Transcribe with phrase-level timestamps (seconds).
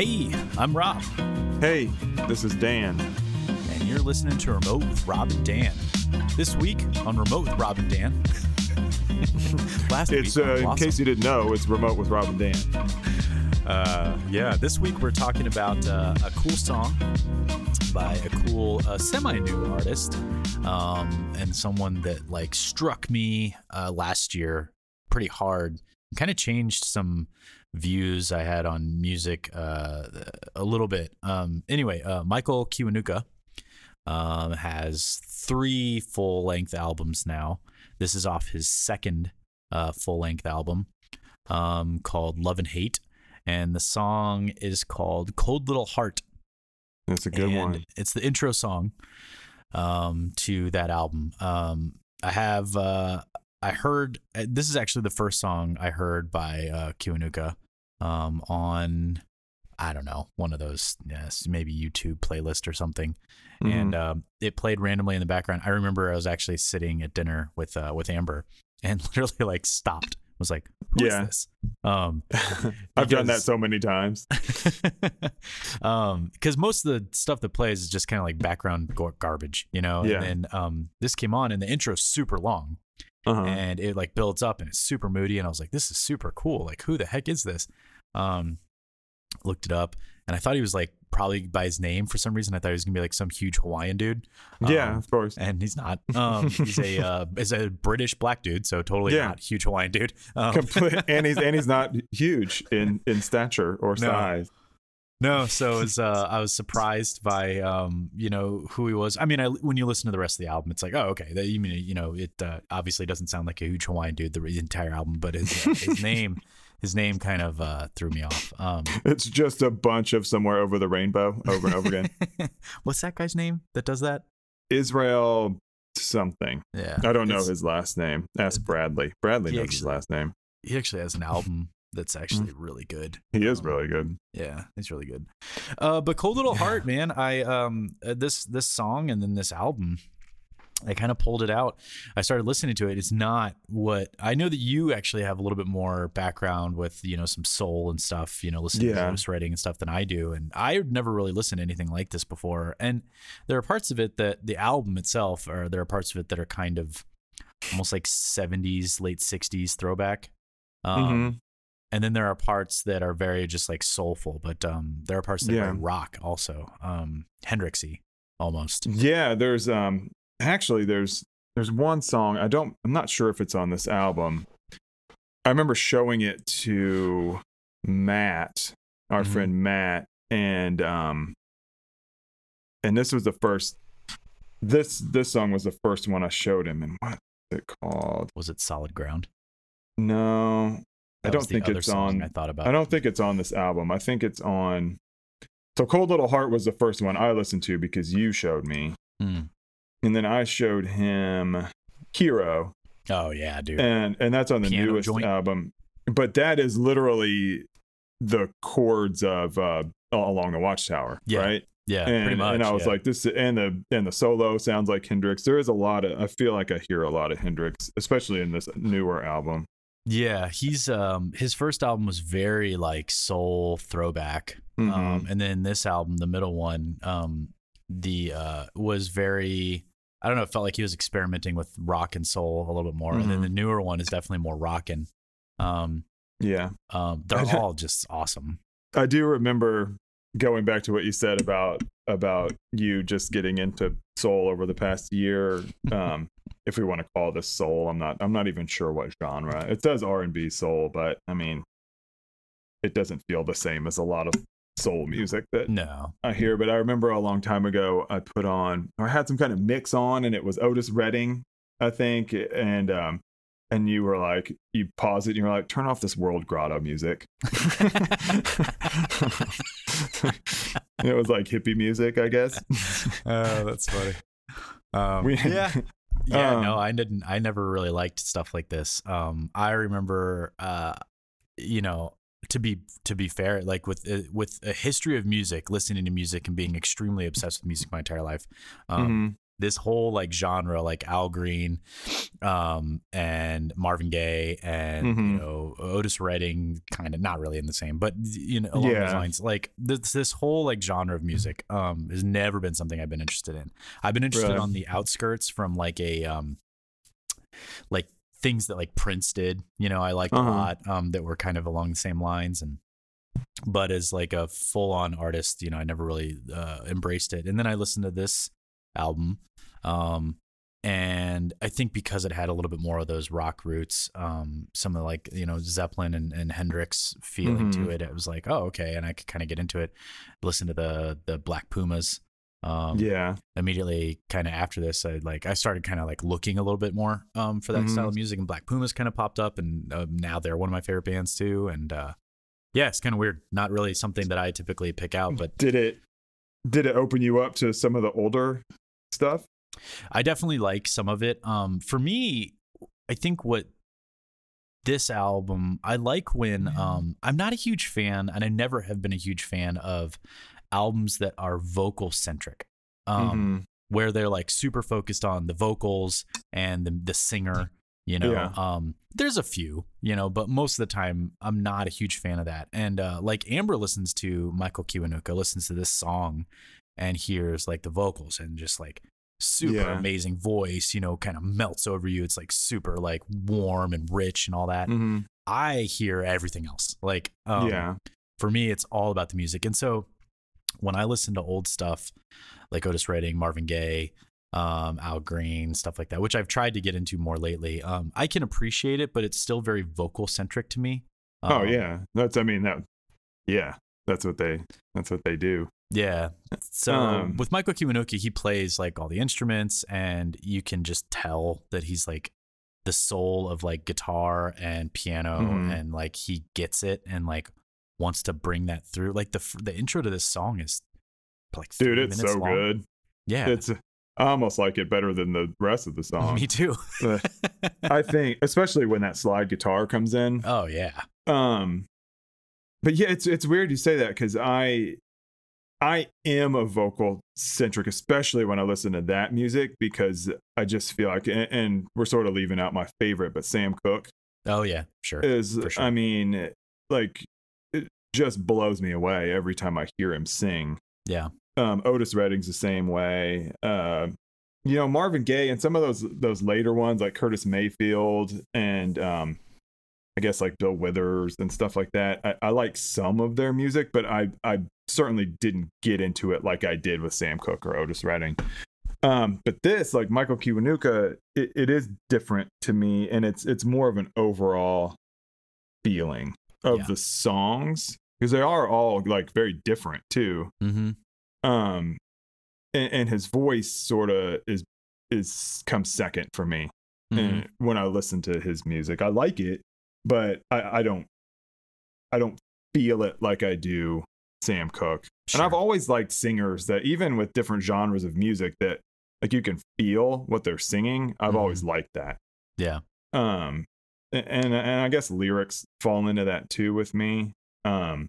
[0.00, 1.02] Hey, I'm Rob,
[1.60, 1.90] Hey,
[2.26, 2.98] this is Dan.
[3.48, 5.74] and you're listening to Remote with Rob and Dan.
[6.38, 8.22] This week on Remote with Rob and Dan.
[9.90, 12.56] Last It's week, uh, in case you didn't know, it's remote with Rob and Dan.
[13.66, 16.94] Uh, yeah, this week we're talking about uh, a cool song
[17.92, 20.14] by a cool uh, semi-new artist,
[20.64, 24.72] um, and someone that like struck me uh, last year
[25.10, 25.82] pretty hard.
[26.16, 27.28] Kind of changed some
[27.74, 30.04] views I had on music uh,
[30.54, 31.12] a little bit.
[31.22, 33.24] Um, anyway, uh, Michael Kiwanuka
[34.06, 37.60] um, has three full-length albums now.
[37.98, 39.30] This is off his second
[39.70, 40.86] uh, full-length album
[41.48, 43.00] um, called Love and Hate
[43.46, 46.22] and the song is called Cold Little Heart.
[47.06, 47.84] That's a good and one.
[47.96, 48.92] It's the intro song
[49.74, 51.32] um, to that album.
[51.40, 53.22] Um, I have uh,
[53.62, 57.56] I heard uh, this is actually the first song I heard by uh, Kiwanuka
[58.00, 59.22] um, on
[59.78, 63.16] I don't know one of those yes maybe YouTube playlist or something,
[63.62, 63.72] Mm-hmm.
[63.78, 65.60] and um, it played randomly in the background.
[65.66, 68.46] I remember I was actually sitting at dinner with uh, with Amber
[68.82, 71.24] and literally like stopped was like who is Yeah.
[71.26, 71.48] this
[71.84, 72.22] um
[72.96, 74.26] I've done that so many times.
[75.82, 79.68] um because most of the stuff that plays is just kind of like background garbage
[79.72, 80.22] you know Yeah.
[80.22, 82.78] and then um this came on and the intro's super long
[83.26, 83.44] Uh-huh.
[83.44, 85.98] and it like builds up and it's super moody and i was like this is
[85.98, 87.68] super cool like who the heck is this
[88.14, 88.58] um
[89.44, 89.94] looked it up
[90.26, 92.68] and i thought he was like probably by his name for some reason i thought
[92.68, 94.26] he was gonna be like some huge hawaiian dude
[94.66, 95.36] yeah, Um, of course.
[95.36, 99.28] and he's not um he's a uh is a british black dude so totally Yeah.
[99.28, 103.76] not huge hawaiian dude um, Complete, and he's and he's not huge in in stature
[103.76, 104.08] or No.
[104.08, 104.50] size.
[105.22, 109.18] No, so it was, uh, I was surprised by um, you know who he was.
[109.20, 111.08] I mean, I, when you listen to the rest of the album, it's like, oh,
[111.08, 111.32] okay.
[111.34, 114.32] That, you mean you know it uh, obviously doesn't sound like a huge Hawaiian dude
[114.32, 116.40] the entire album, but his uh, his name
[116.80, 118.52] his name kind of uh, threw me off.
[118.58, 122.08] Um, It's just a bunch of somewhere over the rainbow over and over again.
[122.84, 124.22] what's that guy's name that does that?
[124.70, 125.58] Israel
[125.96, 126.62] something.
[126.72, 128.24] Yeah, I don't know his last name.
[128.38, 129.12] Ask Bradley.
[129.20, 130.32] Bradley knows his last name.
[130.62, 133.18] He actually has an album that's actually really good.
[133.32, 134.16] He is Um, really good.
[134.32, 135.26] Yeah, he's really good.
[135.78, 139.50] Uh, but Cold Little Heart, man, I um uh, this this song and then this
[139.52, 139.98] album,
[140.86, 141.78] I kind of pulled it out.
[142.16, 142.96] I started listening to it.
[142.96, 147.00] It's not what I know that you actually have a little bit more background with
[147.04, 148.42] you know some soul and stuff.
[148.44, 149.14] You know, listening Yeah.
[149.14, 152.10] to Redding and stuff than I do, and I've never really listened to anything like
[152.10, 152.76] this before.
[152.80, 153.02] And
[153.46, 156.28] there are parts of it that the album itself, or there are parts of it
[156.30, 157.04] that are kind of
[157.72, 160.30] almost like '70s, late '60s throwback.
[160.82, 161.02] Um,
[161.34, 161.40] Mhm.
[161.92, 165.22] And then there are parts that are very just like soulful but um there are
[165.22, 165.70] parts that Yeah.
[165.70, 168.00] are rock also um hendrixy
[168.38, 171.24] almost Yeah, there's um actually there's
[171.56, 174.46] there's one song I don't I'm not sure if it's on this album.
[175.44, 177.40] I remember showing it to
[177.84, 178.72] Matt,
[179.10, 179.26] our Mhm.
[179.26, 181.34] friend Matt, and um
[182.84, 183.76] and this was the first
[184.62, 187.18] this this song was the first one I showed him and what
[187.50, 188.30] is it called?
[188.36, 189.26] was it solid ground
[189.98, 190.82] No.
[191.24, 193.90] I don't think it's on i thought about I don't think it's on this album.
[193.90, 194.98] I think it's on
[195.78, 198.94] so Cold Little Heart was the first one I listened to because you showed me.
[199.20, 199.40] Hmm.
[200.02, 201.66] and then I showed him
[202.14, 202.72] Hero,
[203.10, 205.24] oh yeah dude and and that's on the Piano newest joint.
[205.24, 205.72] album.
[206.06, 207.64] But that is literally
[208.20, 211.64] the chords of uh, along the Watchtower, Yeah, right?
[211.86, 212.88] yeah and, pretty much and I was yeah.
[212.88, 215.42] like, this and the and the solo sounds like Hendrix.
[215.42, 218.40] There is a lot of I feel like I hear a lot of Hendrix, especially
[218.40, 219.66] in this newer album.
[220.10, 224.92] Yeah he's um his first album was very like soul throwback Mhm.
[224.92, 227.48] um and then this album the middle one um
[227.88, 229.84] the uh was very
[230.22, 230.42] I don't know.
[230.42, 233.30] It felt like he was experimenting with rock and soul a little bit more, and
[233.30, 235.06] then the newer one is definitely more rockin'.
[235.58, 236.04] Um,
[236.40, 238.58] yeah, um, they're ju- all just awesome.
[238.94, 239.96] I do remember
[240.36, 244.74] going back to what you said about about you just getting into soul over the
[244.74, 245.62] past year.
[245.90, 246.28] Um,
[246.66, 249.64] if we want to call this soul, I'm not I'm not even sure what genre.
[249.66, 251.64] It says R and B soul, but I mean,
[252.82, 254.34] it doesn't feel the same as a lot of
[254.78, 256.56] soul music that No, I hear.
[256.56, 259.52] But I remember a long time ago, I put on or I had some kind
[259.52, 261.42] of mix on, and it was Otis Redding,
[261.80, 263.20] I think, and um.
[263.72, 266.80] And you were like, you pause it, and you're like, turn off this World Grotto
[266.80, 267.24] music.
[271.04, 272.60] it was like hippie music, I guess.
[273.26, 274.14] oh, that's funny.
[274.92, 275.70] Um, We- yeah,
[276.30, 276.56] yeah.
[276.56, 277.22] Um, no, I didn't.
[277.26, 279.02] I never really liked stuff like this.
[279.06, 280.94] Um, I remember, uh,
[281.56, 282.14] you know,
[282.48, 286.10] to be to be fair, like with uh, with a history of music, listening to
[286.10, 288.46] music and being extremely obsessed with music my entire life.
[288.88, 289.36] Um, Mhm.
[289.60, 291.80] This whole like genre, like Al Green,
[292.42, 295.38] um, and Marvin Gaye, and you Mhm.
[295.38, 299.14] know Otis Redding, kind of not really in the same, but you know along those
[299.14, 299.40] lines.
[299.40, 303.20] Like this this whole like genre of music, um, has never been something I've been
[303.20, 303.70] interested in.
[304.02, 304.60] I've been interested Really?
[304.60, 306.56] on the outskirts from like a um,
[307.90, 308.08] like
[308.42, 309.62] things that like Prince did.
[309.78, 310.48] You know, I liked Uh-huh.
[310.48, 312.78] a lot um, that were kind of along the same lines and
[313.66, 317.46] but as like a full on artist, you know, I never really uh, embraced it.
[317.46, 318.50] And then I listened to this
[318.96, 319.38] album.
[319.84, 320.36] Um,
[320.82, 324.68] and I think because it had a little bit more of those rock roots, um,
[324.74, 327.92] some of like, you know, Zeppelin and, and Hendrix feeling to Mhm.
[327.92, 328.94] it, it was like, oh, okay.
[328.94, 329.92] And I could kind of get into it.
[330.42, 332.20] Listen to the, the Black Pumas.
[332.62, 333.36] Um, yeah.
[333.56, 336.76] immediately kind of after this i like i started kind of like looking a little
[336.76, 337.88] bit more um for that Mhm.
[337.88, 340.68] style of music and black pumas kind of popped up and uh, now they're one
[340.68, 342.12] of my favorite bands too and uh
[342.74, 345.74] yeah it's kind of weird not really something that i typically pick out but Did
[345.74, 346.00] it
[346.68, 348.60] did it open you up to some of the older
[349.20, 349.44] stuff?
[350.12, 352.54] i definitely like some of it um for me
[353.08, 353.66] i think what
[354.84, 359.00] this album i like when um i'm not a huge fan and i never have
[359.02, 360.18] been a huge fan of
[360.72, 362.64] albums that are vocal centric
[363.06, 363.64] um Mhm.
[363.88, 367.70] where they're like super focused on the vocals and the, the singer
[368.06, 368.52] you know Yeah.
[368.56, 372.18] um there's a few you know but most of the time i'm not a huge
[372.18, 376.46] fan of that and uh like amber listens to michael kiwanuka listens to this song
[377.00, 379.02] and hears like the vocals and just like
[379.40, 379.98] super Yeah.
[379.98, 384.06] amazing voice you know kind of melts over you it's like super like warm and
[384.12, 385.24] rich and all that Mhm.
[385.46, 387.94] i hear everything else like um, yeah.
[388.38, 389.64] for me, it's all about the music.
[389.64, 390.06] And so
[390.78, 392.10] when I listen to old stuff
[392.70, 394.12] like Otis Redding, Marvin Gaye,
[394.52, 398.12] um, Al Green, stuff like that, which I've tried to get into more lately, um,
[398.14, 401.02] I can appreciate it, but it's still very vocal centric to me.
[401.42, 401.98] oh Um, yeah.
[402.14, 402.78] That's I mean that
[403.46, 403.74] yeah.
[404.06, 404.60] That's what they
[404.94, 405.68] that's what they do.
[405.90, 406.30] Yeah.
[406.70, 411.10] So Um, with Michael Kiwanuka, he plays like all the instruments, and you can just
[411.10, 412.30] tell that he's like
[412.84, 415.72] the soul of like guitar and piano, Mhm.
[415.78, 417.50] and like he gets it and like
[417.98, 419.12] wants to bring that through.
[419.12, 420.80] Like the the intro to this song is
[421.56, 422.52] like Dude, it's so long.
[422.52, 422.84] good.
[423.26, 423.70] Yeah, It's
[424.16, 426.34] I almost like it better than the rest of the song.
[426.36, 426.76] me too.
[427.82, 430.42] I think especially when that slide guitar comes in.
[430.44, 431.86] oh yeah, Um
[432.82, 434.96] but yeah, it's it's weird you say that cuz I
[435.80, 440.92] I am a vocal centric, especially when I listen to that music because I just
[440.92, 444.08] feel like and, and we're sort of leaving out my favorite, but Sam Cooke
[444.46, 445.20] oh yeah, sure.
[445.20, 445.82] is sure.
[445.82, 446.50] I mean
[446.90, 447.24] like
[447.72, 450.78] it just blows me away every time I hear him sing.
[451.06, 453.52] Yeah, um, Otis Redding's the same way.
[453.62, 454.08] Uh,
[454.64, 458.98] you know, Marvin Gaye and some of those those later ones like Curtis Mayfield and
[458.98, 459.38] um,
[460.20, 462.20] I guess like Bill Withers and stuff like that.
[462.22, 466.44] I, I like some of their music, but I I certainly didn't get into it
[466.44, 468.36] like I did with Sam Cooke or Otis Redding.
[469.02, 473.64] Um, but this, like Michael Kiwanuka, it, it is different to me, and it's it's
[473.64, 474.94] more of an overall
[475.86, 476.34] feeling
[476.64, 476.84] of Yeah.
[476.88, 480.90] the songs because they are all like very different too mm-hmm.
[481.50, 481.96] um
[482.74, 484.62] and, and his voice sort of is
[485.10, 486.68] is comes second for me
[487.12, 487.18] Mm-hmm.
[487.18, 489.62] and when i listen to his music i like it
[490.04, 491.06] but i i don't
[492.12, 492.38] i don't
[492.74, 494.02] feel it like i do
[494.42, 495.06] sam cooke.
[495.34, 498.80] And i've always liked singers that even with different genres of music that
[499.22, 501.14] like you can feel what they're singing.
[501.20, 501.38] I've Mhm.
[501.38, 502.16] always liked that.
[502.56, 502.80] Yeah,
[503.12, 503.66] um
[504.12, 507.32] and and i guess lyrics fall into that too with me.
[507.64, 508.08] Um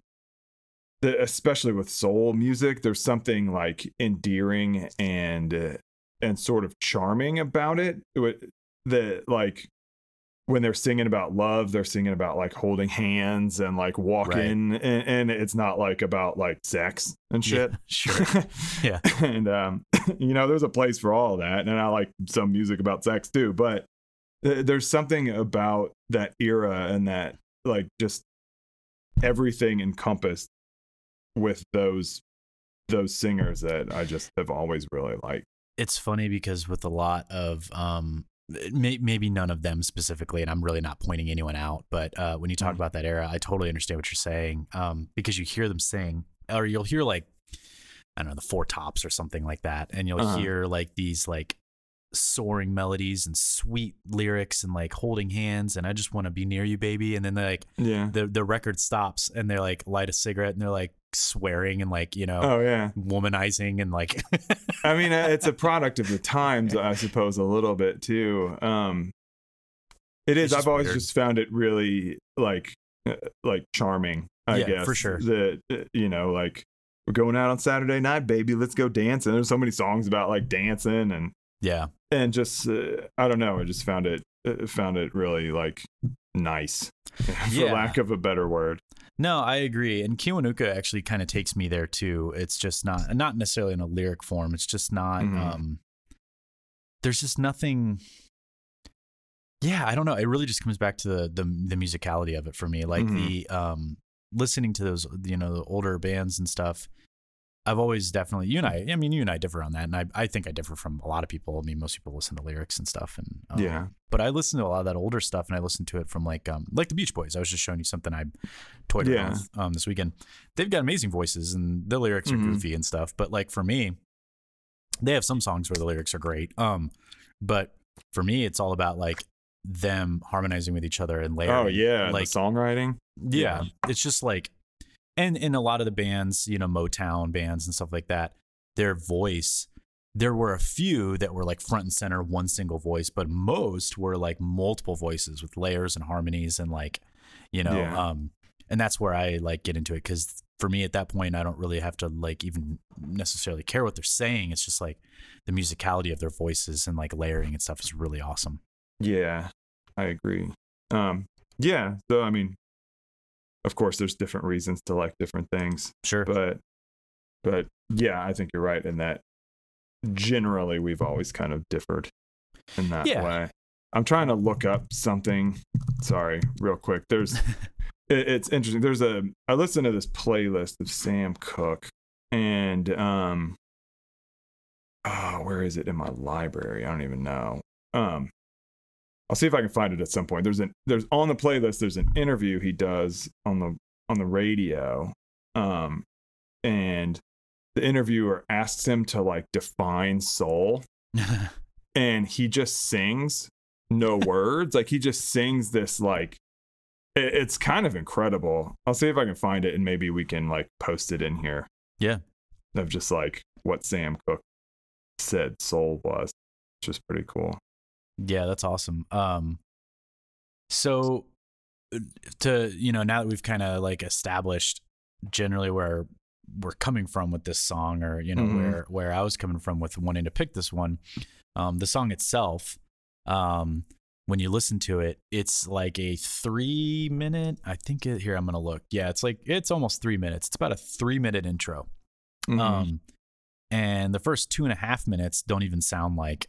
[1.02, 5.76] the, especially with soul music there's something like endearing and uh,
[6.20, 9.68] and sort of charming about it that like
[10.52, 14.82] when they're singing about love they're singing about like holding hands and like walking and,
[15.08, 18.44] and it's not like about like sex and shit Yeah, sure.
[18.82, 19.00] Yeah.
[19.22, 19.84] and um
[20.18, 23.30] you know there's a place for all that and i like some music about sex
[23.30, 23.86] too but
[24.44, 28.22] th- there's something about that era and that like just
[29.22, 30.48] everything encompassed
[31.34, 32.20] with those
[32.90, 35.44] those singers that i just have always really liked
[35.78, 38.26] it's funny because with a lot of um
[38.72, 42.36] may, maybe none of them specifically and i'm really not pointing anyone out but uh,
[42.36, 42.76] when you talk Mm.
[42.76, 46.24] about that era i totally understand what you're saying um, because you hear them sing
[46.50, 47.24] or you'll hear like
[48.16, 50.36] i don't know the four tops or something like that and you'll Uh-huh.
[50.38, 51.56] hear like these like
[52.14, 56.44] soaring melodies and sweet lyrics and like holding hands and i just want to be
[56.44, 60.08] near you baby and then like yeah the, the record stops and they're like light
[60.08, 64.22] a cigarette and they're like swearing and like you know oh yeah womanizing and like
[64.84, 68.56] i mean uh, it's a product of the times i suppose a little bit too
[68.62, 69.10] um
[70.26, 70.94] it is i've always weird.
[70.98, 72.72] just found it really like
[73.08, 73.14] uh,
[73.44, 75.18] like charming i Yeah, guess for sure.
[75.20, 76.64] that uh, you know like
[77.06, 80.28] we're going out on saturday night baby let's go dancing there's so many songs about
[80.28, 81.86] like dancing and Yeah.
[82.10, 85.82] and just uh, I don't know, I just found it uh, found it really like
[86.34, 87.72] nice, for Yeah.
[87.72, 88.80] lack of a better word.
[89.18, 90.02] No, I agree.
[90.02, 92.32] And Kiwanuka actually kind of takes me there too.
[92.36, 94.52] It's just not not necessarily in a lyric form.
[94.54, 95.38] It's just not Mhm.
[95.54, 95.78] um
[97.02, 98.00] there's just nothing
[99.60, 100.14] Yeah, I don't know.
[100.14, 102.84] It really just comes back to the the, the musicality of it for me.
[102.84, 103.14] Like Mhm.
[103.16, 103.96] the um
[104.32, 106.88] listening to those you know the older bands and stuff.
[107.64, 109.94] I've always definitely you and I I mean you and I differ on that and
[109.94, 111.60] I I think I differ from a lot of people.
[111.62, 113.86] I mean most people listen to lyrics and stuff and um, Yeah.
[114.10, 116.08] but I listen to a lot of that older stuff, and I listen to it
[116.08, 117.36] from like um like the Beach Boys.
[117.36, 118.24] I was just showing you something I
[118.88, 119.14] toyed Yeah.
[119.14, 120.12] around with, um this weekend.
[120.56, 122.44] They've got amazing voices, and the lyrics are Mhm.
[122.54, 123.14] goofy and stuff.
[123.16, 123.92] But like for me,
[125.00, 126.52] they have some songs where the lyrics are great.
[126.58, 126.90] Um,
[127.40, 127.74] but
[128.12, 129.24] for me, it's all about like
[129.64, 131.54] them harmonizing with each other and layering.
[131.54, 132.96] Oh yeah, like the songwriting.
[133.20, 134.50] yeah, it's just like,
[135.16, 138.34] and in a lot of the bands, you know, Motown bands and stuff like that,
[138.76, 139.68] their voice.
[140.14, 143.96] There were a few that were like front and center, one single voice, but most
[143.96, 147.00] were like multiple voices with layers and harmonies and like,
[147.50, 147.96] you know, Yeah.
[148.10, 148.30] um,
[148.68, 151.42] and that's where I like get into it because for me at that point, I
[151.42, 154.52] don't really have to like even necessarily care what they're saying.
[154.52, 154.98] It's just like
[155.46, 158.60] the musicality of their voices and like layering and stuff is really awesome.
[159.00, 159.48] Yeah,
[159.96, 160.50] I agree.
[160.90, 161.24] Um,
[161.58, 161.94] yeah.
[162.10, 162.54] So I mean,
[163.64, 166.24] of course, there's different reasons to like different things, Sure.
[166.24, 166.58] but
[167.44, 169.20] but yeah, I think you're right in that.
[170.14, 172.08] Generally, we've always kind of differed
[172.76, 173.22] in that Yeah.
[173.24, 173.50] way.
[173.92, 175.58] I'm trying to look up something.
[176.02, 177.02] Sorry, real quick.
[177.08, 177.34] There's
[178.08, 178.80] it, it's interesting.
[178.80, 181.88] There's a I listened to this playlist of Sam Cooke
[182.32, 183.56] and um
[185.04, 186.84] oh, where is it in my library?
[186.84, 187.60] I don't even know.
[187.94, 188.30] Um
[189.32, 190.44] I'll see if I can find it at some point.
[190.44, 193.74] There's an there's on the playlist there's an interview he does on the
[194.10, 195.10] on the radio.
[195.54, 196.04] Um
[196.62, 197.18] and
[197.74, 200.84] the interviewer asks him to like define soul
[201.94, 203.48] and he just sings
[203.90, 206.36] no words like he just sings this like
[207.16, 210.24] it, it's kind of incredible i'll see if i can find it and maybe we
[210.24, 211.66] can like post it in here
[211.98, 212.18] Yeah.
[212.76, 214.40] of just like what sam cooke
[215.18, 216.30] said soul was
[216.80, 217.58] which is pretty cool
[218.18, 219.06] Yeah, that's awesome.
[219.10, 219.58] Um,
[220.70, 221.26] so
[221.94, 221.98] uh,
[222.40, 224.80] to you know, now that we've kind of like established
[225.30, 226.06] generally where
[226.60, 228.54] we're coming from with this song, or you know Mhm.
[228.56, 230.98] where where I was coming from with wanting to pick this one,
[231.56, 232.78] um, the song itself,
[233.26, 233.84] um,
[234.26, 237.58] when you listen to it, it's like a three minute.
[237.64, 238.82] I think it, here I'm gonna look.
[238.90, 240.48] Yeah, it's like it's almost three minutes.
[240.48, 241.88] It's about a three minute intro.
[242.48, 242.60] Mhm.
[242.60, 243.00] Um,
[243.70, 246.48] and the first two and a half minutes don't even sound like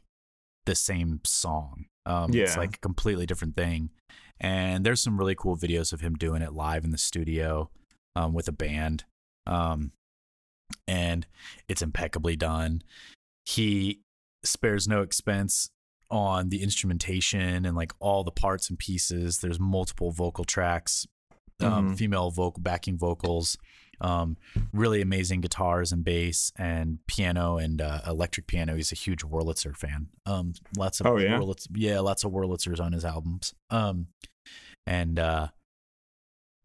[0.65, 1.85] the same song.
[2.05, 3.89] Um, it's like a completely different thing.
[4.39, 7.69] And there's some really cool videos of him doing it live in the studio
[8.15, 9.05] um, with a band.
[9.47, 9.91] Um,
[10.87, 11.25] and
[11.67, 12.81] it's impeccably done.
[13.45, 14.01] He
[14.43, 15.69] spares no expense
[16.09, 19.39] on the instrumentation and like all the parts and pieces.
[19.39, 21.07] There's multiple vocal tracks,
[21.61, 21.97] um, Mhm.
[21.97, 23.57] female vocal backing vocals,
[24.03, 24.37] um,
[24.73, 28.75] really amazing guitars and bass and piano and uh, electric piano.
[28.75, 30.07] He's a huge Wurlitzer fan.
[30.25, 31.39] Um, lots of Oh, yeah?
[31.39, 33.53] Wurlitz- yeah, lots of Wurlitzers on his albums.
[33.69, 34.07] Um,
[34.85, 35.47] and uh,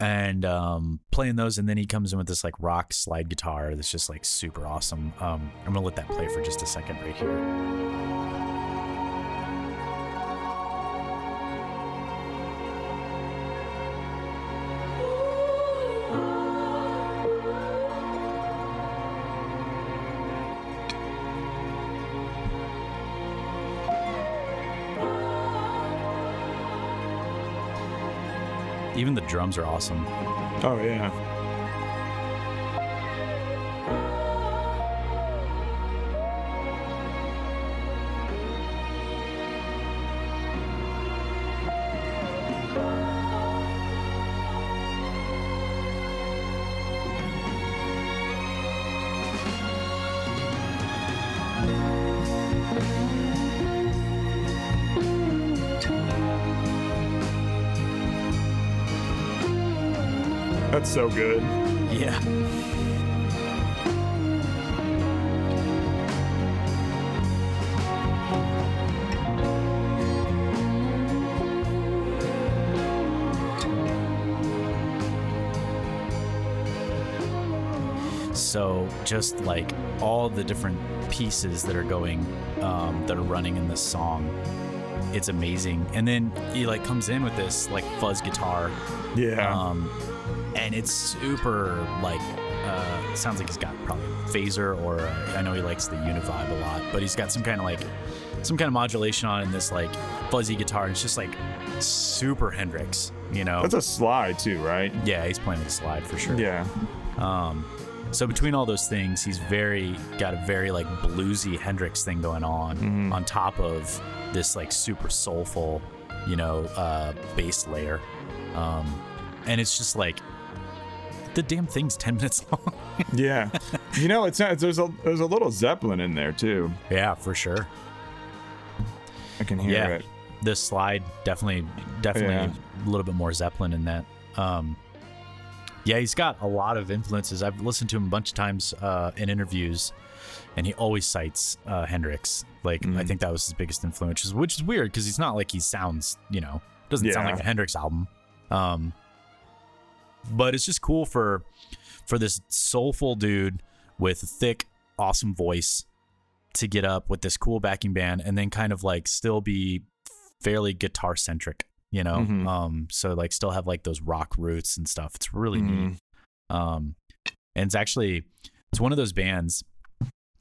[0.01, 3.75] and um, playing those, and then he comes in with this like rock slide guitar
[3.75, 5.13] that's just like super awesome.
[5.21, 8.18] Um, I'm gonna let that play for just a second right here.
[28.99, 30.05] Even the drums are awesome.
[30.65, 31.38] oh yeah
[60.99, 61.41] so good
[61.93, 62.19] Yeah.
[78.35, 82.27] So just like all the different pieces that are going,
[82.61, 84.29] um, that are running in this song,
[85.13, 85.87] it's amazing.
[85.95, 88.73] And then he like comes in with this like fuzz guitar
[89.17, 89.91] yeah um,
[90.59, 92.21] and it's super like
[92.67, 95.97] uh, sounds like he's got probably a phaser or uh, I know he likes the
[95.97, 97.81] Univibe a lot, but he's got some kind of like
[98.43, 99.91] some kind of modulation on in this like
[100.31, 100.85] fuzzy guitar.
[100.85, 101.31] And it's just like
[101.81, 103.63] super Hendrix, you know?
[103.63, 104.93] That's a slide too, right?
[105.05, 106.39] yeah, he's playing the slide for sure.
[106.39, 106.67] Yeah.
[107.19, 107.65] Um,
[108.11, 112.45] so between all those things, he's very got a very like bluesy Hendrix thing going
[112.45, 113.13] on Mhm.
[113.13, 114.01] on top of
[114.33, 115.83] this like super soulful,
[116.27, 118.01] you know, uh, bass layer.
[118.55, 118.87] Um,
[119.47, 120.19] and it's just like
[121.39, 122.75] the damn thing's ten minutes long.
[123.15, 123.51] Yeah.
[123.95, 126.69] you know, it's not, there's a there's a little Zeppelin in there too.
[126.91, 127.67] yeah, for sure.
[129.41, 129.87] I can hear Yeah.
[129.89, 130.05] it.
[130.43, 131.65] The slide definitely,
[132.01, 132.85] definitely Yeah.
[132.87, 134.05] a little bit more Zeppelin in that.
[134.37, 134.77] Um,
[135.85, 137.43] yeah, he's got a lot of influences.
[137.43, 139.93] I've listened to him a bunch of times uh, in interviews,
[140.57, 142.45] and he always cites uh, Hendrix.
[142.65, 143.07] Like I Mhm.
[143.07, 146.19] think that was his biggest influence, which is weird because he's not like he sounds,
[146.31, 148.09] you know, doesn't sound like a Hendrix album.
[148.51, 148.93] Um,
[150.31, 151.43] but it's just cool for
[152.07, 153.63] for this soulful dude
[153.99, 154.67] with a thick,
[154.99, 155.85] awesome voice
[156.55, 159.83] to get up with this cool backing band and then kind of like still be
[160.43, 162.19] fairly guitar centric, you know?
[162.19, 162.47] Mhm.
[162.49, 165.15] Um, so like still have like those rock roots and stuff.
[165.17, 165.99] It's really neat.
[166.51, 166.55] Mhm.
[166.55, 166.95] Um,
[167.55, 168.25] and it's actually
[168.73, 169.63] it's one of those bands,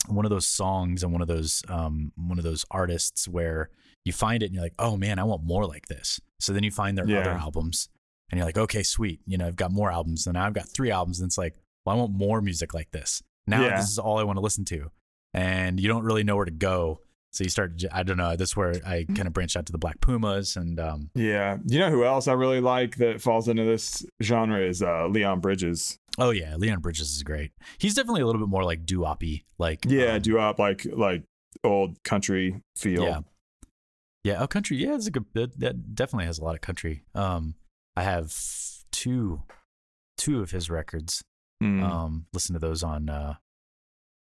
[0.08, 3.70] one of those songs, and one of those um one of those artists where
[4.06, 6.22] you find it and you're like, oh man, I want more like this.
[6.40, 7.90] So then you find their other albums
[8.30, 9.22] and you're like, okay, sweet.
[9.26, 11.56] You know, I've got more albums and now I've got three albums, and it's like,
[11.86, 13.22] well, I want more music like this.
[13.46, 13.78] Now Yeah.
[13.78, 14.92] this is all I want to listen to,
[15.34, 17.02] and you don't really know where to go.
[17.32, 18.36] So you start, I don't know.
[18.36, 19.14] That's where I Mm-hmm.
[19.16, 21.58] kind of branched out to the Black Pumas, and um, Yeah.
[21.66, 25.40] You know who else I really like that falls into this genre is uh, Leon
[25.42, 25.98] Bridges.
[26.18, 27.52] oh yeah, Leon Bridges is great.
[27.78, 31.24] He's definitely a little bit more like doo-woppy, like Yeah, um, do up like like
[31.64, 33.04] old country feel.
[33.04, 33.20] Yeah.
[34.24, 34.78] Yeah, oh country.
[34.78, 37.04] Yeah, it's a good that, that definitely has a lot of country.
[37.14, 37.56] Um
[37.98, 38.32] I have
[38.92, 39.42] two
[40.18, 41.24] two of his records.
[41.64, 41.82] Mm.
[41.84, 43.36] Um listen to those on uh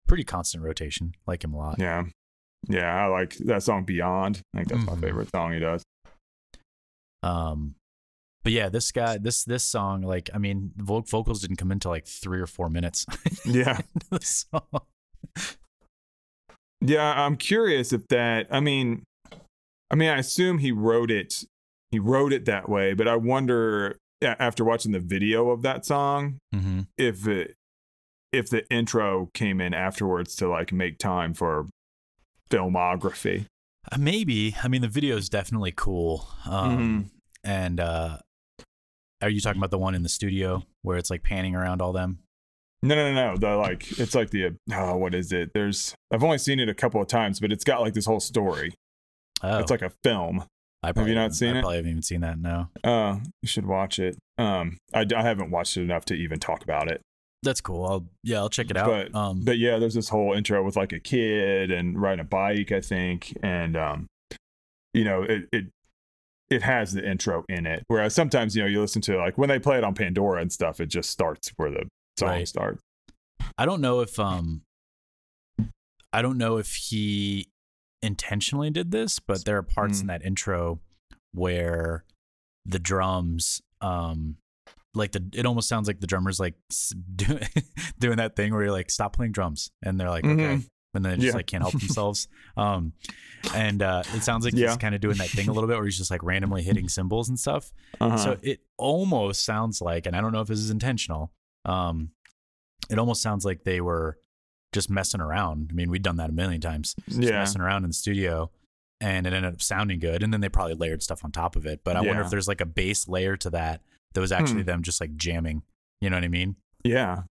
[0.08, 1.14] pretty constant rotation.
[1.26, 1.76] Like him a lot.
[1.80, 2.04] yeah.
[2.68, 4.42] Yeah, I like that song Beyond.
[4.54, 4.88] I think that's Mhm.
[4.88, 5.84] my favorite song he does.
[7.24, 7.76] Um
[8.44, 11.88] but yeah, this guy this this song like I mean, vo- vocals didn't come into
[11.90, 13.06] like 3 or 4 minutes
[13.46, 13.80] Yeah.
[13.96, 14.82] into the song.
[16.82, 19.04] Yeah, I'm curious if that I mean
[19.92, 21.46] I mean I assume he wrote it
[21.92, 26.38] he wrote it that way, but I wonder after watching the video of that song
[26.54, 26.88] Mhm.
[26.98, 27.56] if it
[28.32, 31.68] if the intro came in afterwards to like make time for
[32.50, 33.46] filmography.
[33.92, 34.56] Uh, maybe.
[34.64, 36.28] I mean, the video is definitely cool.
[36.46, 37.08] Um Mm-hmm.
[37.44, 38.18] and uh
[39.22, 41.92] are you talking about the one in the studio where it's like panning around all
[41.94, 42.20] them?
[42.84, 43.38] No, no, no, no.
[43.38, 45.52] The like, it's like the oh, what is it?
[45.54, 48.20] There's I've only seen it a couple of times, but it's got like this whole
[48.20, 48.74] story.
[49.44, 50.46] Oh, It's like a film.
[50.84, 51.62] I probably you not seen I it?
[51.62, 52.40] probably haven't even seen that.
[52.40, 54.18] No, Uh, you should watch it.
[54.38, 57.02] Um, I, I haven't watched it enough to even talk about it.
[57.44, 57.86] that's cool.
[57.86, 58.88] I'll yeah, I'll check it out.
[58.88, 62.24] But um, but yeah, there's this whole intro with like a kid and riding a
[62.24, 64.08] bike, I think, and um,
[64.94, 65.66] you know, it it
[66.50, 67.84] it has the intro in it.
[67.88, 70.52] Whereas sometimes you know you listen to like when they play it on Pandora and
[70.52, 71.88] stuff, it just starts where the
[72.20, 72.48] song Right.
[72.48, 72.82] starts.
[73.58, 74.64] I don't know if um,
[76.14, 77.48] I don't know if he
[78.02, 80.02] intentionally did this, but there are parts Mm.
[80.02, 80.80] in that intro
[81.34, 82.04] where
[82.66, 84.36] the drums um
[84.94, 86.56] like the it almost sounds like the drummers like
[87.16, 87.48] doing
[88.00, 90.68] doing that thing where you're like stop playing drums and they're like okay Mhm.
[90.94, 91.32] and they just Yeah.
[91.34, 92.94] like can't help themselves um
[93.56, 94.68] and uh it sounds like Yeah.
[94.68, 96.90] he's kind of doing that thing a little bit where he's just like randomly hitting
[96.98, 98.18] cymbals and stuff Uh-huh.
[98.18, 101.32] so it almost sounds like and i don't know if this is intentional
[101.66, 102.12] um
[102.90, 104.20] it almost sounds like they were
[104.74, 107.84] just messing around i mean we'd done that a million times just yeah, messing around
[107.84, 108.50] in the studio
[109.00, 111.66] and it ended up sounding good and then they probably layered stuff on top of
[111.66, 113.82] it but i wonder if there's like a base layer to that
[114.14, 114.68] that was actually Hmm.
[114.68, 115.64] them just like jamming
[116.00, 117.24] you know what i mean yeah.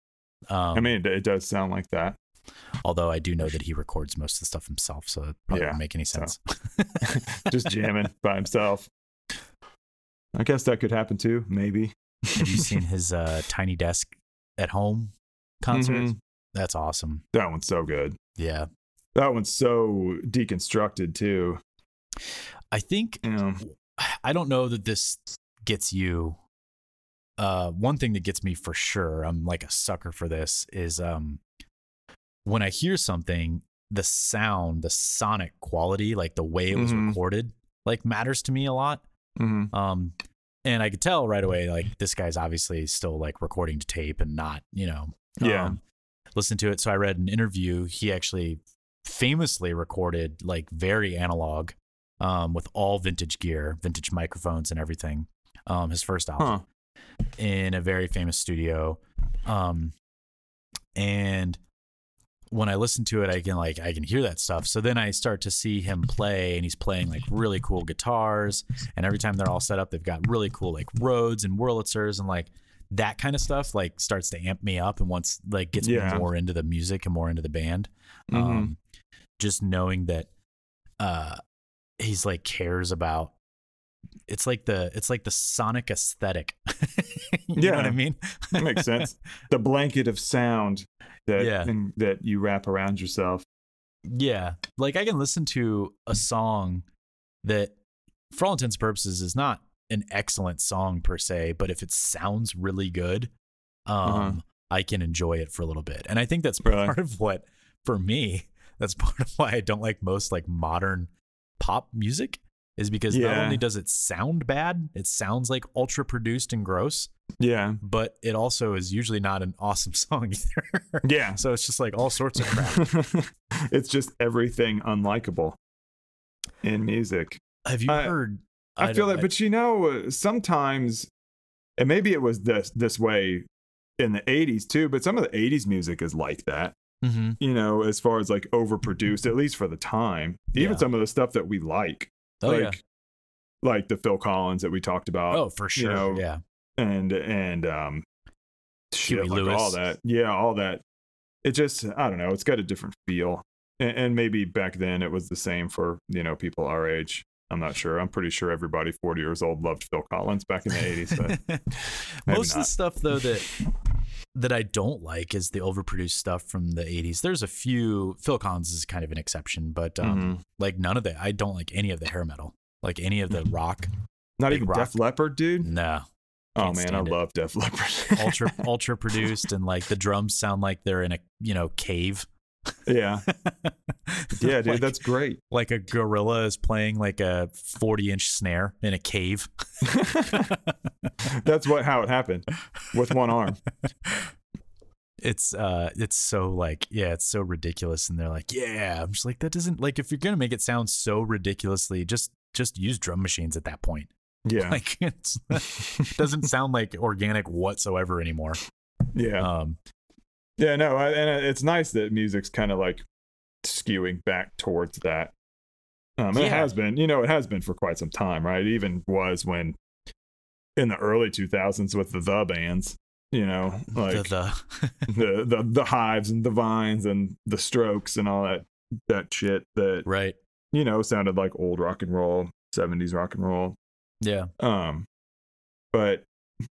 [0.50, 2.14] um, I mean, it, it does sound like that.
[2.84, 5.62] although i do know that he records most of the stuff himself so it probably
[5.62, 6.18] Yeah, wouldn't make any so.
[6.20, 6.38] sense
[7.52, 8.88] just jamming by himself.
[10.36, 11.92] I guess that could happen too, maybe.
[12.24, 14.14] have you seen his uh, tiny desk
[14.58, 15.12] at home
[15.62, 16.18] concert Mhm.
[16.54, 18.16] That's awesome That one's so good.
[18.36, 18.66] yeah
[19.14, 21.58] That one's so deconstructed too.
[22.72, 23.54] i think know,
[24.22, 25.18] I don't know that this
[25.64, 26.36] gets you.
[27.36, 30.98] Uh, one thing that gets me for sure, I'm like a sucker for this, is
[31.00, 31.40] um,
[32.44, 37.08] when I hear something, the sound, the sonic quality, like the way it was Mhm.
[37.08, 37.52] recorded,
[37.86, 39.02] like matters to me a lot.
[39.38, 39.72] mhm.
[39.74, 40.12] Um,
[40.64, 44.20] and I could tell right away, like this guy's obviously still like recording to tape
[44.20, 45.66] and not, you know, Yeah.
[45.66, 45.80] um,
[46.38, 46.80] listen to it.
[46.80, 47.84] So I read an interview.
[47.84, 48.60] He actually
[49.04, 51.72] famously recorded like very analog,
[52.20, 55.26] um, with all vintage gear, vintage microphones and everything.
[55.66, 57.24] Um, his first album Huh.
[57.36, 58.98] in a very famous studio.
[59.46, 59.92] Um,
[60.96, 61.58] and
[62.50, 64.66] when I listen to it, I can like I can hear that stuff.
[64.66, 68.64] So then I start to see him play, and he's playing like really cool guitars.
[68.96, 72.18] And every time they're all set up, they've got really cool like Rhodes and Wurlitzers
[72.18, 72.46] and like
[72.90, 73.74] that kind of stuff.
[73.74, 76.12] Like starts to amp me up, and once like gets Yeah.
[76.12, 77.88] me more into the music and more into the band.
[78.32, 78.36] Mhm.
[78.42, 78.76] Um,
[79.40, 80.28] just knowing that
[81.00, 81.36] uh,
[81.98, 83.32] he's like cares about.
[84.26, 86.54] It's like the it's like the sonic aesthetic.
[87.48, 88.14] you know what I mean?
[88.52, 89.16] That makes sense.
[89.50, 90.84] the blanket of sound
[91.26, 91.62] that Yeah.
[91.62, 93.42] and- that you wrap around yourself.
[94.04, 94.54] Yeah.
[94.78, 96.84] Like I can listen to a song
[97.44, 97.74] that
[98.32, 101.90] for all intents and purposes is not an excellent song per se, but if it
[101.92, 103.30] sounds really good,
[103.86, 104.32] um Uh-huh.
[104.70, 106.06] I can enjoy it for a little bit.
[106.10, 106.84] And I think that's Really?
[106.84, 107.44] part of what
[107.86, 108.48] for me,
[108.78, 111.08] that's part of why I don't like most like modern
[111.58, 112.38] pop music
[112.76, 117.08] is because not only does it sound bad, it sounds like ultra produced and gross,
[117.40, 117.74] Yeah.
[117.82, 121.02] but it also is usually not an awesome song either.
[121.08, 121.34] Yeah.
[121.42, 123.24] so it's just like all sorts of crap.
[123.72, 125.54] it's just everything unlikable
[126.62, 127.38] in music.
[127.66, 128.38] Have you I- heard
[128.78, 131.08] I, feel don't- that, but you know, sometimes,
[131.76, 133.44] and maybe it was this this way
[133.98, 134.88] in the '80s too.
[134.88, 136.72] But some of the '80s music is like that.
[137.04, 137.36] Mhm.
[137.40, 140.36] You know, as far as like overproduced, at least for the time.
[140.54, 140.78] Even Yeah.
[140.78, 142.08] some of the stuff that we like,
[142.42, 142.70] Oh like yeah.
[143.62, 145.36] like the Phil Collins that we talked about.
[145.36, 145.92] Oh, for sure.
[145.92, 146.38] know, yeah.
[146.76, 148.02] and and um
[148.94, 149.60] shit, Huey like Lewis.
[149.60, 150.80] all that yeah all that
[151.44, 153.42] it just i don't know it's got a different feel
[153.78, 157.22] and, and maybe back then it was the same for you know people our age
[157.50, 160.72] i'm not sure i'm pretty sure everybody 40 years old loved phil collins back in
[160.72, 161.60] the 80s but
[162.26, 163.42] maybe Most of the stuff though that
[164.34, 167.22] that I don't like is the overproduced stuff from the 80s.
[167.22, 170.40] There's a few Phil Collins is kind of an exception, but um Mhm.
[170.60, 172.54] like none of the I don't like any of the hair metal.
[172.82, 173.88] Like any of the rock.
[174.38, 174.78] not even rock.
[174.78, 176.02] def leppard dude No.
[176.54, 177.08] oh man i it.
[177.08, 181.18] love def leppard Ultra ultra produced and like the drums sound like they're in a,
[181.40, 182.24] you know, cave.
[182.86, 183.20] Yeah.
[184.40, 185.40] Yeah dude Like- that's great.
[185.50, 189.48] like a gorilla is playing like a 40 inch snare in a cave.
[191.44, 192.44] that's what how it happened
[192.94, 193.56] with one arm.
[195.20, 199.02] It's uh it's so like yeah it's so ridiculous and they're like yeah.
[199.02, 202.30] I'm just like that doesn't like if you're gonna make it sound so ridiculously just
[202.54, 204.08] just use drum machines at that point.
[204.48, 204.70] Yeah.
[204.70, 205.38] Like it's
[206.16, 208.54] doesn't sound like organic whatsoever anymore.
[209.14, 209.42] Yeah.
[209.42, 209.76] Um
[210.58, 213.02] Yeah, no, I, and it's nice that music's kind of like
[213.64, 215.32] skewing back towards that.
[216.18, 218.66] Um, and it has been, you know, it has been for quite some time, right?
[218.66, 219.76] It even was when
[220.76, 222.96] in the early 2000s with the the bands,
[223.30, 228.16] you know, like the, the the, the the hives and the vines and the strokes
[228.16, 228.64] and all that
[229.06, 230.34] that shit that right
[230.72, 233.74] you know sounded like old rock and roll, 70s rock and roll.
[234.20, 235.04] yeah Um,
[235.92, 236.24] but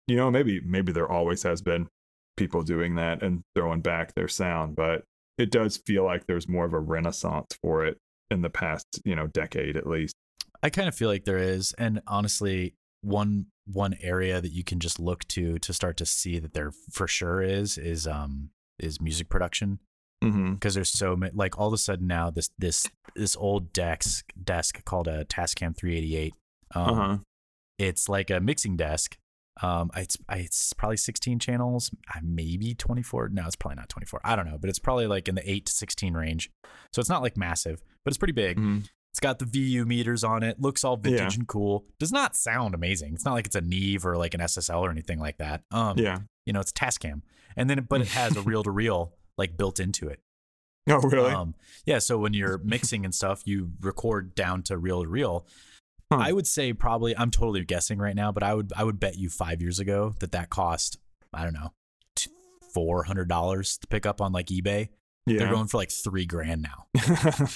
[0.06, 1.88] you know, maybe maybe there always has been
[2.36, 5.04] people doing that and throwing back their sound, but
[5.38, 7.98] it does feel like there's more of a renaissance for it
[8.30, 10.14] in the past, you know, decade at least.
[10.62, 14.80] i kind of feel like there is and honestly one one area that you can
[14.80, 19.00] just look to to start to see that there for sure is is um is
[19.00, 19.78] music production
[20.22, 20.54] Mm-hmm.
[20.54, 24.32] because there's so many like all of a sudden now this this this old desk
[24.42, 26.32] desk called a Tascam 388
[26.74, 27.18] um, Uh-huh.
[27.78, 29.18] it's like a mixing desk
[29.62, 31.90] um it's it's probably 16 channels
[32.22, 35.34] maybe 24 no it's probably not 24 i don't know but it's probably like in
[35.36, 36.50] the 8 to 16 range
[36.92, 38.88] so it's not like massive but it's pretty big Mhm.
[39.12, 41.38] it's got the vu meters on it looks all vintage Yeah.
[41.38, 44.40] and cool does not sound amazing it's not like it's a neve or like an
[44.40, 46.18] ssl or anything like that um Yeah.
[46.46, 47.22] you know it's tascam
[47.56, 50.20] and then but it has a reel to reel like built into it
[50.86, 51.32] Oh, really?
[51.32, 51.54] um,
[51.86, 55.46] yeah, so when you're mixing and stuff, you record down to reel to reel.
[56.18, 56.24] Huh.
[56.28, 59.16] I would say probably I'm totally guessing right now, but I would I would bet
[59.18, 60.98] you five years ago that that cost
[61.32, 61.72] I don't know
[62.72, 64.88] four hundred dollars to pick up on like eBay.
[65.26, 66.84] They're going for like three grand now,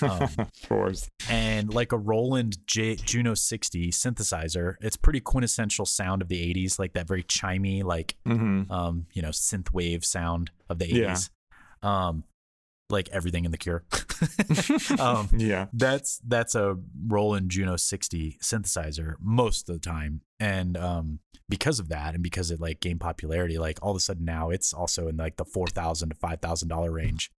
[0.01, 1.11] um, of course.
[1.29, 4.77] and like a Roland J- Juno 60 synthesizer.
[4.81, 8.73] It's pretty quintessential sound of the 80s, like that very chimey, like Mm-hmm.
[8.73, 11.13] um, you know, synth wave sound of the Yeah.
[11.13, 11.87] 80s.
[11.87, 12.25] Um,
[12.91, 13.85] like everything in the Cure.
[14.99, 15.67] um, yeah.
[15.73, 21.89] that's that's a Roland Juno 60 synthesizer most of the time, and um, because of
[21.89, 25.09] that, and because it like gained popularity, like all of a sudden now it's also
[25.09, 27.31] in like the four thousand to five thousand dollar range,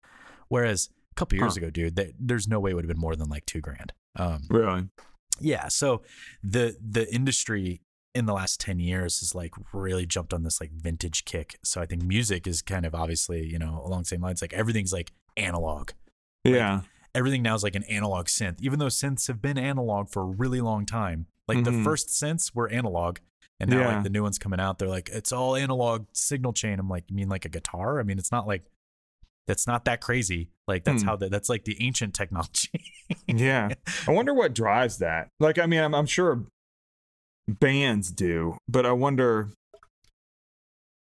[0.48, 1.58] whereas a couple years Huh.
[1.62, 3.92] ago, dude, that, there's no way it would have been more than like two grand.
[4.16, 4.88] Um, Really?
[5.42, 6.02] yeah so
[6.42, 7.80] the the industry
[8.14, 11.80] in the last 10 years has like really jumped on this like vintage kick so
[11.80, 14.92] i think music is kind of obviously you know along the same lines like everything's
[14.92, 15.90] like analog
[16.44, 16.82] Yeah.
[17.14, 20.26] everything now is like an analog synth even though synths have been analog for a
[20.26, 21.84] really long time like the Mhm.
[21.84, 23.18] first synths were analog
[23.58, 23.94] and now Yeah.
[23.94, 27.04] like the new ones coming out they're like it's all analog signal chain i'm like
[27.08, 28.64] you mean like a guitar i mean it's not like
[29.46, 30.50] That's not that crazy.
[30.68, 31.08] Like that's Hmm.
[31.08, 32.70] how the, that's like the ancient technology.
[33.26, 33.70] Yeah.
[34.06, 35.28] I wonder what drives that.
[35.40, 36.44] Like, I mean, I'm, I'm sure
[37.48, 39.48] bands do, but I wonder,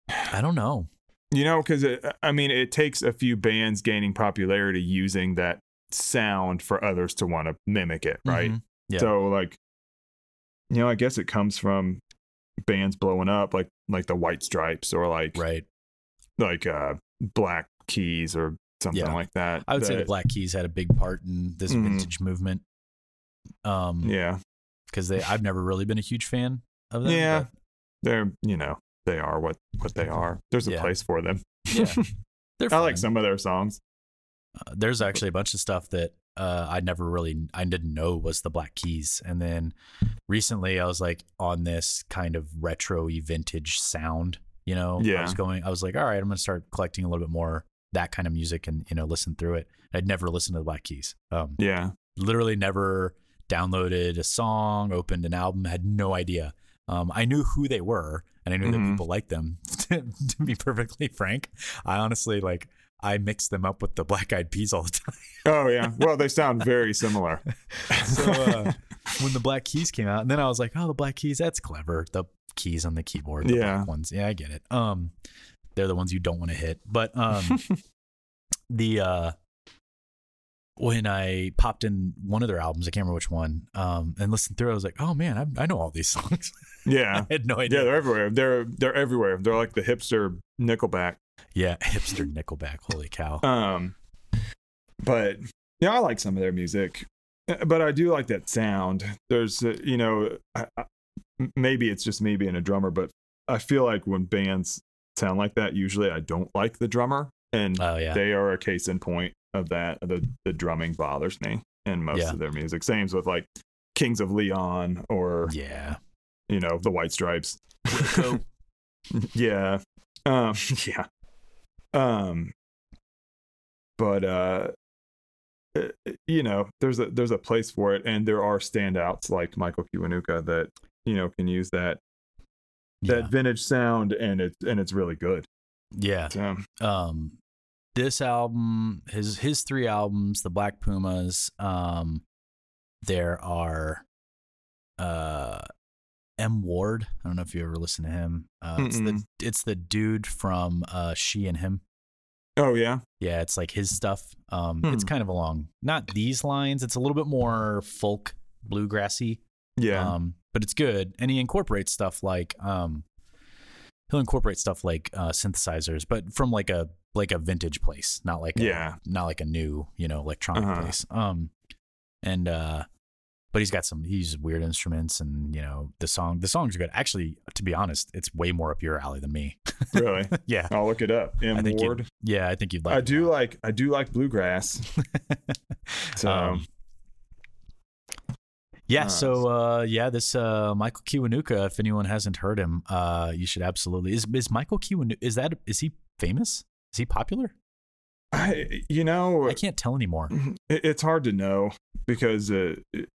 [0.10, 0.88] I don't know.
[1.32, 1.86] You know, because
[2.24, 5.60] I mean, it takes a few bands gaining popularity using that
[5.92, 8.52] sound for others to want to mimic it, right?
[8.52, 8.62] Mhm.
[8.90, 9.00] Yeah.
[9.00, 9.56] So, like,
[10.70, 12.00] you know, I guess it comes from
[12.66, 15.66] bands blowing up, like like the White Stripes or like Right.
[16.38, 19.13] like uh Black Keys or something Yeah.
[19.13, 19.63] like that.
[19.68, 21.84] I would say the Black Keys had a big part in this Mhm.
[21.84, 22.62] vintage movement.
[23.63, 24.40] Um, Yeah,
[24.88, 26.62] because they I've never really been a huge fan
[26.92, 27.12] of them.
[27.13, 27.40] Yeah.
[27.44, 27.52] but
[28.04, 30.39] they're you know they are what what they are.
[30.52, 30.82] There's a Yeah.
[30.82, 31.41] place for them.
[31.74, 31.91] yeah,
[32.72, 33.80] I like some of their songs.
[34.56, 38.15] Uh, there's actually a bunch of stuff that uh, I never really I didn't know
[38.15, 39.74] was the Black Keys, and then
[40.30, 44.38] recently I was like on this kind of retro vintage sound.
[44.65, 45.63] You know, I was going.
[45.63, 48.28] I was like, all right, I'm gonna start collecting a little bit more that kind
[48.28, 49.67] of music and you know listen through it.
[49.93, 51.15] I'd never listened to the Black Keys.
[51.32, 53.15] Um, Yeah, literally never
[53.50, 56.54] downloaded a song, opened an album, had no idea.
[56.89, 58.91] Um, I knew who they were and I knew that Mhm.
[58.93, 59.57] people liked them.
[59.89, 60.03] to
[60.43, 61.49] be perfectly frank,
[61.86, 62.67] I honestly like
[63.01, 65.15] I mix them up with the Black Eyed Peas all the time.
[65.45, 65.91] Oh yeah.
[65.99, 67.41] Well, they sound very similar.
[68.05, 68.73] so uh,
[69.21, 71.38] when the Black Keys came out, and then I was like, oh, the Black Keys,
[71.38, 72.05] that's clever.
[72.12, 72.23] The
[72.55, 73.75] keys on the keyboard, the Yeah.
[73.77, 74.12] black ones.
[74.12, 74.63] Yeah, I get it.
[74.71, 75.12] Um,
[75.75, 76.79] they're the ones you don't want to hit.
[76.88, 77.43] But um,
[78.69, 79.31] the uh,
[80.78, 84.32] when I popped in one of their albums, I can't remember which one, um, and
[84.32, 86.52] listened through, it, I was like, oh man, I, I know all these songs.
[86.86, 87.26] yeah.
[87.30, 87.80] I had no idea.
[87.80, 88.30] Yeah, they're everywhere.
[88.30, 89.38] They're they're everywhere.
[89.38, 91.16] They're like the hipster Nickelback.
[91.54, 92.78] Yeah, hipster Nickelback.
[92.92, 93.40] Holy cow.
[93.44, 93.96] Um,
[95.04, 95.38] but
[95.80, 97.06] yeah, I like some of their music,
[97.48, 99.06] Uh, but I do like that sound.
[99.30, 100.84] There's, uh, you know, I, I,
[101.56, 103.10] maybe it's just me being a drummer, but
[103.48, 104.82] I feel like when bands
[105.16, 108.13] sound like that, usually I don't like the drummer, and Oh yeah.
[108.13, 109.97] they are a case in point of that.
[110.01, 112.31] The the drumming bothers me in most Yeah.
[112.31, 112.83] of their music.
[112.83, 113.45] Same with like
[113.95, 115.95] Kings of Leon or yeah.
[116.49, 117.57] you know the White Stripes.
[119.33, 119.79] yeah,
[120.25, 120.53] um,
[120.86, 121.05] yeah,
[121.93, 122.51] um,
[123.97, 124.67] but uh,
[125.77, 125.81] uh,
[126.27, 129.86] you know, there's a there's a place for it, and there are standouts like Michael
[129.93, 130.69] Kiwanuka that
[131.05, 131.99] you know can use that
[133.03, 133.27] that Yeah.
[133.27, 135.45] vintage sound, and it's and it's really good.
[135.91, 136.28] Yeah.
[136.30, 137.32] So, um
[137.95, 142.21] this album his his three albums the black pumas um
[143.04, 144.06] there are
[145.00, 145.60] uh
[146.39, 146.62] m.
[146.62, 147.08] Ward.
[147.23, 148.45] I don't know if you ever listen to him.
[148.62, 151.82] Uh it's the it's the dude from uh she and him.
[152.58, 154.36] Oh yeah, yeah it's like his stuff.
[154.50, 154.93] Um Hmm.
[154.93, 156.84] it's kind of along not these lines.
[156.84, 158.36] It's a little bit more folk
[158.67, 159.39] bluegrassy.
[159.80, 163.04] Yeah, um, but it's good, and he incorporates stuff like um,
[164.10, 168.41] he'll incorporate stuff like uh, synthesizers, but from like a like a vintage place, not
[168.41, 168.96] like a, Yeah.
[169.06, 170.82] not like a new you know electronic Uh-huh.
[170.82, 171.06] place.
[171.10, 171.50] Um,
[172.24, 172.84] and uh,
[173.54, 176.80] but he's got some he's weird instruments, and you know the song the songs are
[176.80, 176.89] good.
[176.93, 179.58] Actually, to be honest, it's way more up your alley than me.
[179.93, 180.28] really.
[180.46, 181.36] yeah, I'll look it up.
[181.41, 182.08] M Ward.
[182.24, 182.96] yeah, I think you'd like.
[182.96, 184.82] I do like I do like bluegrass.
[186.17, 186.65] So Um,
[188.88, 191.65] Yeah, Uh, so uh, yeah, this uh, Michael Kiwanuka.
[191.67, 194.13] If anyone hasn't heard him, uh, you should absolutely.
[194.13, 195.17] Is is Michael Kiwanuka?
[195.21, 196.63] Is that is he famous?
[196.93, 197.54] Is he popular?
[198.32, 200.30] I you know I can't tell anymore.
[200.69, 201.71] it, it's hard to know
[202.06, 203.10] because uh, it-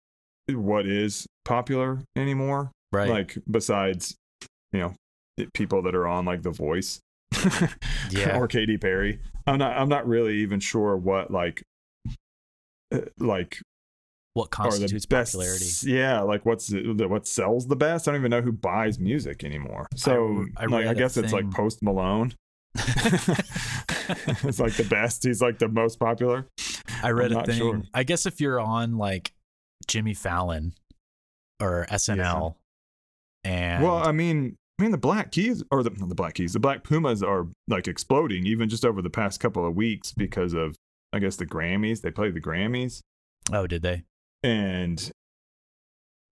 [0.53, 3.09] what is popular anymore Right?
[3.09, 4.17] like besides
[4.73, 4.95] you know
[5.55, 6.99] people that are on like the voice
[8.11, 8.37] Yeah.
[8.37, 11.63] or Katy Perry I'm not I'm not really even sure what like
[12.93, 13.61] uh, like
[14.35, 15.67] what constitutes best popularity?
[15.85, 19.89] yeah like what's what sells the best I don't even know who buys music anymore
[19.97, 22.35] so I like I read a guess it's like Post Malone
[22.77, 26.47] it's like the best he's like the most popular
[27.03, 27.59] I read a thing.
[27.59, 27.83] sure.
[27.95, 29.33] I guess if you're on like
[29.87, 30.75] Jimmy Fallon
[31.61, 32.55] or SNL,
[33.45, 36.53] and Well, I mean, I mean the Black Keys or the not the Black Keys,
[36.53, 40.53] the Black Pumas are like exploding even just over the past couple of weeks because
[40.55, 40.77] of
[41.13, 42.03] I guess the Grammys.
[42.03, 43.01] They played the Grammys
[43.53, 44.05] oh, did they?
[44.43, 45.11] And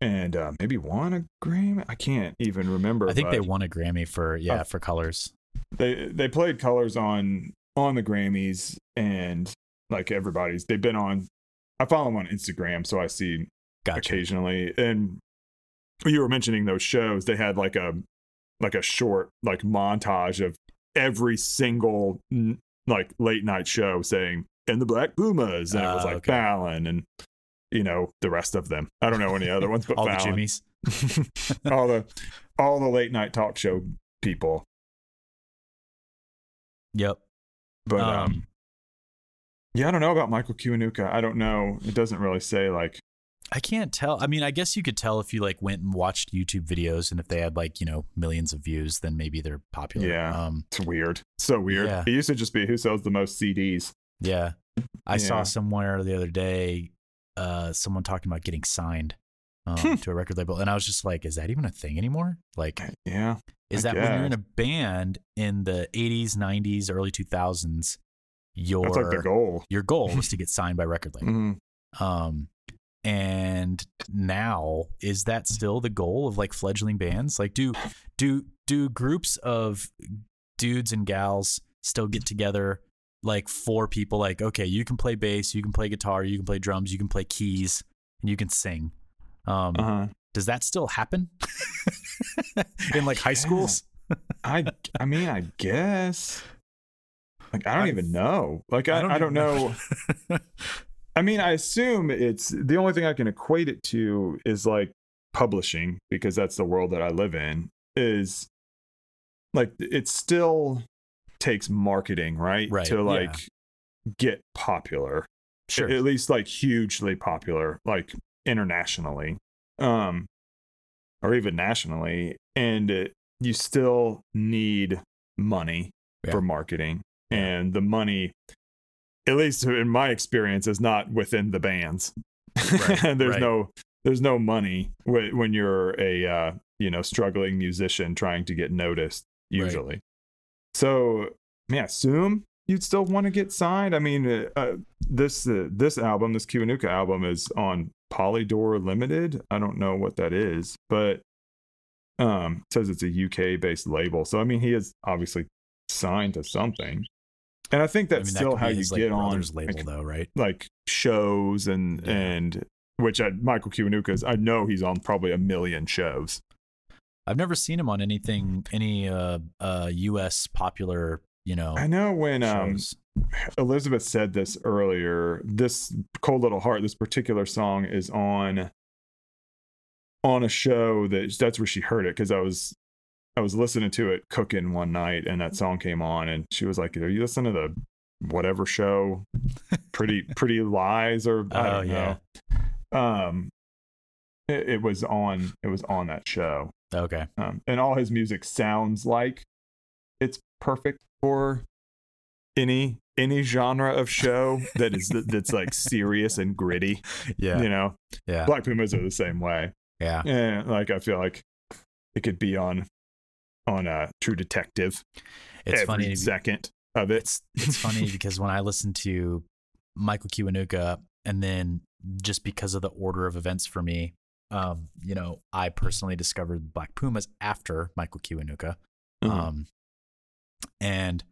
[0.01, 1.85] and uh, maybe won a Grammy.
[1.89, 3.09] I can't even remember.
[3.09, 5.33] I think they won a Grammy for yeah Uh, for Colors.
[5.77, 9.53] They they played Colors on on the Grammys and
[9.91, 11.27] like everybody's they've been on.
[11.81, 13.47] I follow them on Instagram, so I see
[13.85, 13.99] Gotcha.
[14.15, 14.73] occasionally.
[14.77, 15.19] And
[16.05, 17.93] you were mentioning those shows, they had like a
[18.61, 20.57] like a short like montage of
[20.97, 22.19] every single
[22.87, 26.33] like late night show saying and the Black Pumas, and it was Ah, like okay.
[26.33, 27.05] Fallon and
[27.71, 28.89] you know the rest of them.
[29.01, 30.63] I don't know any other ones, but All the Jimmys.
[31.71, 32.05] all the
[32.59, 33.83] all the late night talk show
[34.23, 34.65] people.
[36.95, 37.19] Yep.
[37.87, 38.47] But Um, um,
[39.75, 41.13] Yeah, I don't know about Michael Kiwanuka.
[41.13, 41.79] I don't know.
[41.85, 42.99] It doesn't really say like
[43.51, 44.19] I can't tell.
[44.21, 47.11] I mean, I guess you could tell if you like went and watched YouTube videos
[47.11, 50.07] and if they had like, you know, millions of views, then maybe they're popular.
[50.07, 50.47] Yeah.
[50.47, 51.23] Um it's weird.
[51.39, 51.87] So weird.
[51.87, 52.05] Yeah.
[52.07, 53.93] It used to just be who sells the most CDs.
[54.21, 54.53] yeah.
[55.07, 56.93] I saw somewhere the other day
[57.39, 59.15] uh someone talking about getting signed
[59.67, 61.99] um, to a record label and I was just like, is that even a thing
[61.99, 62.39] anymore?
[62.57, 63.37] Like Yeah.
[63.71, 67.99] is I that when you're in a band in the 80s, 90s, early 2000s,
[68.55, 69.63] your That's like the goal.
[69.69, 71.33] your goal was to get signed by record label.
[71.33, 71.59] Mhm.
[72.01, 72.49] Um,
[73.05, 77.39] and now is that still the goal of like fledgling bands?
[77.39, 77.73] Like, do
[78.17, 79.89] do do groups of
[80.59, 82.81] dudes and gals still get together?
[83.23, 86.47] Like four people, like okay, you can play bass, you can play guitar, you can
[86.47, 87.83] play drums, you can play keys,
[88.23, 88.93] and you can sing.
[89.47, 90.07] Um, Uh-huh.
[90.35, 91.29] Does that still happen
[92.95, 93.83] in like high schools?
[94.45, 94.65] I
[95.01, 96.43] I mean, I guess.
[97.53, 98.63] Like I don't I've- even know.
[98.71, 99.75] Like I, I don't, even know.
[101.17, 104.93] I mean, I assume it's the only thing I can equate it to is like
[105.33, 107.71] publishing because that's the world that I live in.
[107.97, 108.47] Is
[109.55, 110.83] like it's still
[111.41, 112.69] takes marketing, right?
[112.71, 113.01] Right, To yeah.
[113.03, 113.37] like
[114.19, 115.27] get popular.
[115.69, 115.89] sure.
[115.91, 118.13] At least like hugely popular, like
[118.47, 119.37] internationally.
[119.79, 120.27] Um
[121.23, 122.37] or even nationally.
[122.55, 125.01] And it, you still need
[125.37, 125.91] money
[126.25, 126.31] Yeah.
[126.33, 127.03] for marketing.
[127.31, 127.39] Yeah.
[127.39, 128.33] And the money
[129.27, 132.13] at least in my experience, is not within the bands.
[132.73, 133.41] Right, and there's right.
[133.41, 133.71] no
[134.05, 139.25] there's no money when you're a uh, you know struggling musician trying to get noticed.
[139.51, 140.01] Usually,
[140.79, 141.23] so
[141.69, 143.95] I mean, I assume you'd still want to get signed.
[143.95, 144.73] I mean, uh, uh,
[145.09, 149.43] this uh, this album, this Kiwanuka album, is on Polydor Limited.
[149.51, 151.21] I don't know what that is, but
[152.19, 154.25] um, it says it's a UK based label.
[154.25, 155.47] So I mean, he is obviously
[155.89, 157.05] signed to something.
[157.71, 159.85] And I think I that's mean, that still how you like, get on label, like,
[159.85, 160.29] though, right?
[160.37, 162.13] like shows and Yeah.
[162.13, 162.65] and
[162.97, 166.41] which I, Michael Kiwanuka's I know he's on probably a million shows.
[167.29, 170.47] I've never seen him on anything, any uh, uh, U.S.
[170.47, 172.77] popular, you know, I know when um.
[173.57, 175.43] Elizabeth said this earlier.
[175.45, 178.71] This Cold Little Heart, this particular song is on
[180.25, 182.75] on a show that that's where she heard it because I was
[183.37, 186.65] I was listening to it cooking one night and that song came on and she
[186.65, 189.25] was like, "Are you listening to the whatever show?
[189.93, 192.17] Pretty Pretty Lies or I Oh, don't yeah.
[192.93, 193.49] know." Um,
[194.49, 196.71] it, it was on it was on that show.
[196.95, 199.43] Okay, um, and all his music sounds like
[200.21, 201.65] it's perfect for
[202.57, 207.03] any any genre of show that is that's like serious and gritty
[207.37, 207.95] yeah, you know?
[208.27, 209.73] Yeah, black pumas are the same way.
[210.01, 210.23] Yeah.
[210.25, 211.43] and like i feel like
[212.15, 212.87] it could be on
[213.67, 215.03] on a true detective
[215.67, 216.15] It's every funny.
[216.15, 217.17] second of it.
[217.23, 219.43] It's it's funny because when I listen to
[219.95, 221.83] Michael Kiwanuka, and then
[222.23, 224.15] just because of the order of events for me,
[224.51, 228.77] um, you know, I personally discovered Black Pumas after Michael Kiwanuka.
[229.23, 229.31] Mhm.
[229.31, 229.67] Um,
[230.81, 231.25] and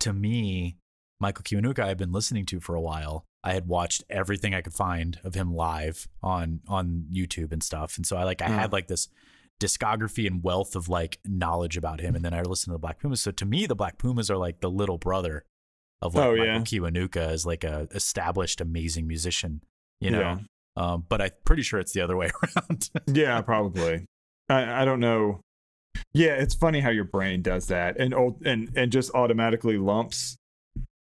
[0.00, 0.76] to me,
[1.20, 3.24] Michael Kiwanuka, I've been listening to for a while.
[3.42, 7.96] I had watched everything I could find of him live on on YouTube and stuff,
[7.96, 9.08] and so I like I had like this
[9.60, 12.98] discography and wealth of like knowledge about him, and then I listened to the Black
[13.00, 13.20] Pumas.
[13.22, 15.44] So to me, the Black Pumas are like the little brother
[16.02, 16.60] of like Oh, Michael yeah.
[16.60, 19.62] Kiwanuka as like a established amazing musician,
[20.00, 20.20] you know.
[20.20, 20.38] yeah
[20.76, 22.90] Um, but I'm pretty sure it's the other way around.
[23.06, 24.04] yeah probably
[24.48, 25.40] I, I don't know
[26.12, 30.36] yeah it's funny how your brain does that and old and and just automatically lumps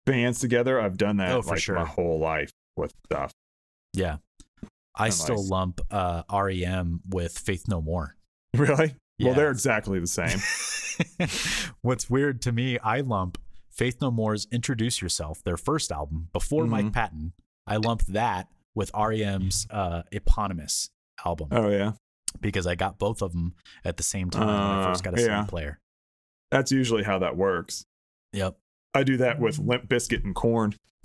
[0.06, 1.74] bands together i've done that Oh, for like sure.
[1.76, 3.32] my whole life with stuff
[3.94, 4.16] yeah.
[4.96, 8.16] I Oh, still lump uh, REM with Faith No More.
[8.54, 8.94] Really?
[9.18, 9.26] Yeah.
[9.28, 10.38] Well, they're exactly the same.
[11.82, 13.38] What's weird to me, I lump
[13.70, 16.92] Faith No More's Introduce Yourself, their first album, before Mike Mhm.
[16.92, 17.32] Patton.
[17.66, 20.88] I lump that with REM's uh, eponymous
[21.26, 21.92] album oh yeah,
[22.40, 25.18] because I got both of them at the same time when I first Uh, got
[25.18, 25.44] a CD yeah.
[25.46, 25.80] player.
[26.50, 27.84] that's usually how that works.
[28.32, 28.56] Yep.
[28.94, 30.74] I do that with Limp Bizkit and Korn,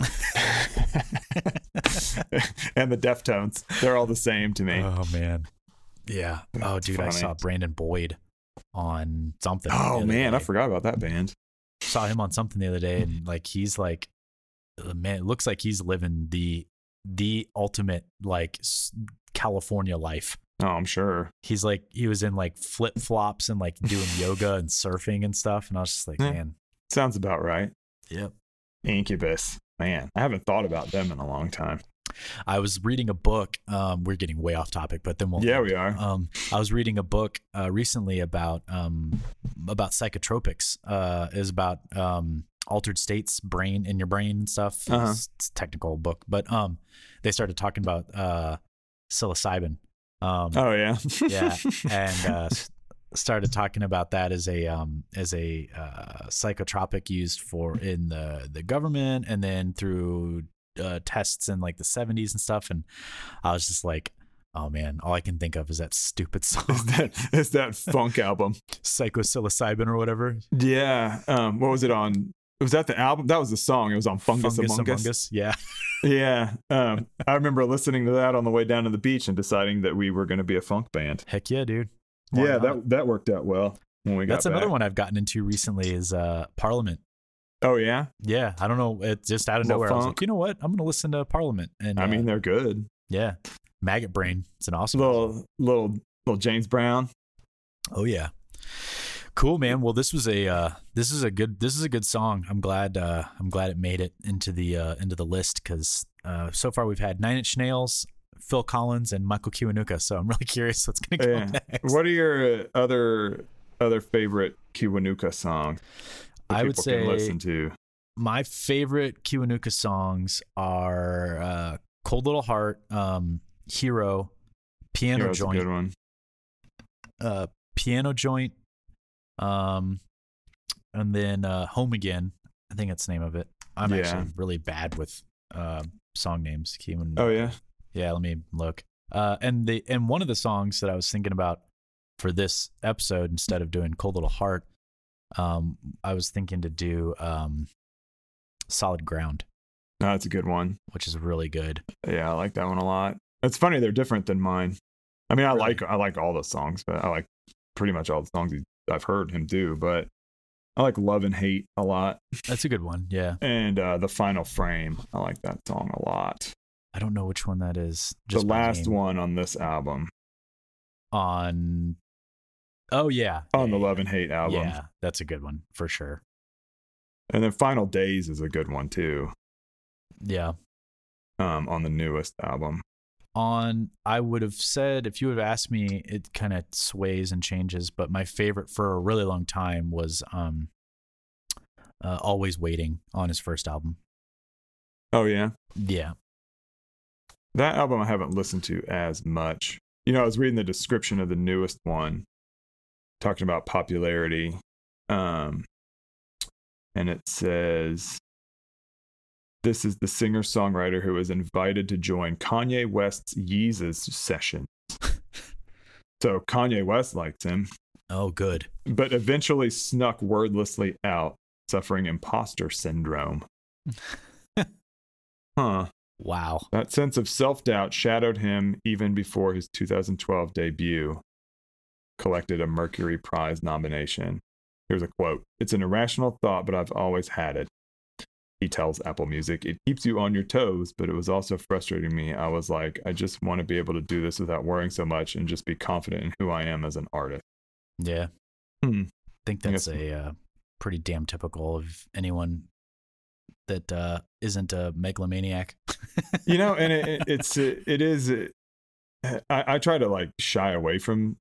[2.76, 3.64] and the Deftones.
[3.80, 4.80] They're all the same to me.
[4.82, 5.44] Oh, man.
[6.06, 6.40] Yeah.
[6.62, 8.16] Oh, That's dude, I saw Brandon Boyd
[8.74, 9.72] on something.
[9.72, 11.32] oh other man, I forgot about that band.
[11.82, 14.08] saw him on something the other day and like he's like
[14.82, 16.66] uh, man it looks like he's living the
[17.04, 18.58] the ultimate like
[19.32, 21.30] california life Oh, I'm sure.
[21.42, 25.68] he's like he was in like flip-flops and like doing yoga and surfing and stuff
[25.68, 26.54] and i was just like man
[26.90, 27.70] Sounds about right.
[28.10, 28.32] yep
[28.84, 29.58] Incubus.
[29.78, 31.80] Man, I haven't thought about them in a long time.
[32.46, 35.60] i was reading a book um we're getting way off topic but then we'll Yeah,
[35.60, 35.96] we are.
[35.98, 39.20] um i was reading a book uh recently about um
[39.68, 44.88] about psychotropics uh is about um altered states brain in your brain and stuff.
[44.90, 45.10] Uh-huh.
[45.10, 46.78] It's, it's a technical book, but um,
[47.22, 48.56] they started talking about uh,
[49.12, 49.76] psilocybin.
[50.22, 50.96] Um, Oh yeah.
[51.28, 51.56] yeah,
[51.90, 52.48] and uh,
[53.14, 58.48] started talking about that as a um, as a uh, psychotropic used for in the
[58.50, 60.44] the government, and then through
[60.82, 62.70] uh, tests in like the seventies and stuff.
[62.70, 62.84] And
[63.42, 64.12] I was just like,
[64.54, 67.74] oh man, all I can think of is that stupid song, Is that is that
[67.74, 68.54] funk album?
[68.82, 70.38] psychopsilocybin or whatever.
[70.50, 71.20] Yeah.
[71.28, 71.58] Um.
[71.60, 72.32] What was it on?
[72.64, 73.26] Was that the album?
[73.26, 73.92] That was the song.
[73.92, 75.28] It was on Fungus, Among Us.
[75.30, 75.54] Yeah,
[76.02, 76.52] Yeah.
[76.70, 77.06] Um.
[77.26, 79.94] I remember listening to that on the way down to the beach and deciding that
[79.94, 81.24] we were going to be a funk band.
[81.26, 81.90] heck yeah, dude.
[82.30, 82.52] Why yeah.
[82.52, 82.62] not?
[82.62, 85.92] That that worked out well when we got That's another one I've gotten into recently
[85.92, 87.00] is uh, Parliament.
[87.60, 88.06] Oh yeah.
[88.22, 88.98] Yeah, I don't know.
[89.02, 89.92] It just out of nowhere.
[89.92, 90.56] I was like, you know what?
[90.62, 91.70] I'm gonna listen to Parliament.
[91.82, 92.86] And I uh, mean, they're good.
[93.10, 93.34] yeah,
[93.82, 94.46] Maggot Brain.
[94.58, 95.00] It's an awesome.
[95.00, 95.96] Little little
[96.26, 97.10] little James Brown.
[97.92, 98.28] Oh yeah.
[99.36, 99.80] Cool man.
[99.80, 102.44] Well, this was a uh, this is a good this is a good song.
[102.48, 106.06] I'm glad uh, I'm glad it made it into the uh, into the list because
[106.24, 108.06] uh, so far we've had Nine Inch Nails,
[108.40, 110.00] Phil Collins, and Michael Kiwanuka.
[110.00, 111.46] So I'm really curious what's gonna go Yeah.
[111.68, 111.92] next.
[111.92, 113.44] What are your other
[113.80, 115.80] other favorite Kiwanuka songs?
[116.48, 117.72] that I would say listen to.
[118.16, 124.30] my favorite Kiwanuka songs are uh, "Cold Little Heart," um, "Hero,"
[124.92, 125.92] "Piano Hero's a Joint," good one.
[127.20, 128.52] uh, "Piano Joint,"
[129.38, 130.00] um,
[130.92, 132.32] and then uh, "Home Again."
[132.70, 133.46] I think that's the name of it.
[133.76, 133.98] I'm Yeah.
[133.98, 135.22] actually really bad with
[135.54, 135.82] uh,
[136.16, 136.76] song names.
[136.80, 137.50] Kiwan- Oh yeah.
[137.92, 138.82] yeah, let me look.
[139.12, 141.60] Uh, and the and one of the songs that I was thinking about
[142.18, 144.64] for this episode, instead of doing "Cold Little Heart,"
[145.36, 147.66] um, I was thinking to do um,
[148.68, 149.44] "Solid Ground."
[150.00, 150.78] No, that's a good one.
[150.92, 151.82] which is really good.
[152.06, 153.16] Yeah, I like that one a lot.
[153.42, 154.76] It's funny they're different than mine.
[155.30, 155.60] I mean, I Really?
[155.60, 157.26] like I like all the songs, but I like
[157.76, 159.76] pretty much all the songs he, I've heard him do.
[159.76, 160.08] But
[160.76, 162.18] I like "Love and Hate" a lot,
[162.48, 163.06] That's a good one.
[163.10, 163.36] Yeah.
[163.40, 166.52] and uh, "The Final Frame." I like that song a lot.
[166.92, 168.14] I don't know which one that is.
[168.28, 168.94] the last name.
[168.94, 170.08] one on this album,
[171.12, 171.96] on.
[172.92, 173.42] Oh yeah.
[173.52, 176.22] on Yeah, the yeah, Love and Hate album, Yeah, that's a good one for sure.
[177.30, 179.30] and then "Final Days" is a good one too.
[180.20, 180.52] Yeah.
[181.38, 182.80] Um, on the newest album.
[183.36, 187.32] On, I would have said if you would have asked me, it kind of sways
[187.32, 190.68] and changes, but my favorite for a really long time was um,
[192.02, 193.96] uh, "Always Waiting" on his first album.
[195.12, 196.12] Oh yeah, Yeah.
[197.54, 199.78] that album I haven't listened to as much.
[200.06, 202.24] You know, I was reading the description of the newest one,
[203.20, 204.56] talking about popularity,
[205.08, 205.64] um,
[206.94, 208.18] and it says
[209.64, 214.66] this is the singer songwriter who was invited to join Kanye West's Yeezus session.
[216.22, 217.66] so Kanye West likes him,
[218.10, 218.66] Oh, good.
[218.84, 221.34] but eventually snuck wordlessly out,
[221.70, 223.44] suffering imposter syndrome.
[225.58, 225.86] huh.
[226.18, 226.60] Wow.
[226.70, 231.20] That sense of self doubt shadowed him even before his 2012 debut
[232.18, 234.40] collected a Mercury Prize nomination.
[234.88, 237.66] Here's a quote It's an irrational thought, but I've always had it.
[238.60, 242.14] He tells Apple Music, It keeps you on your toes, but it was also frustrating
[242.14, 242.32] me.
[242.32, 245.04] I was like, I just want to be able to do this without worrying so
[245.04, 247.42] much and just be confident in who I am as an artist.
[247.98, 248.28] Yeah.
[248.82, 249.02] Hmm.
[249.02, 250.32] I think that's guess- a uh,
[250.80, 252.64] pretty damn typical of anyone
[253.68, 255.74] that uh, isn't a megalomaniac.
[256.46, 258.30] you know and it, it, it's it is
[259.24, 261.38] I, I try to like shy away from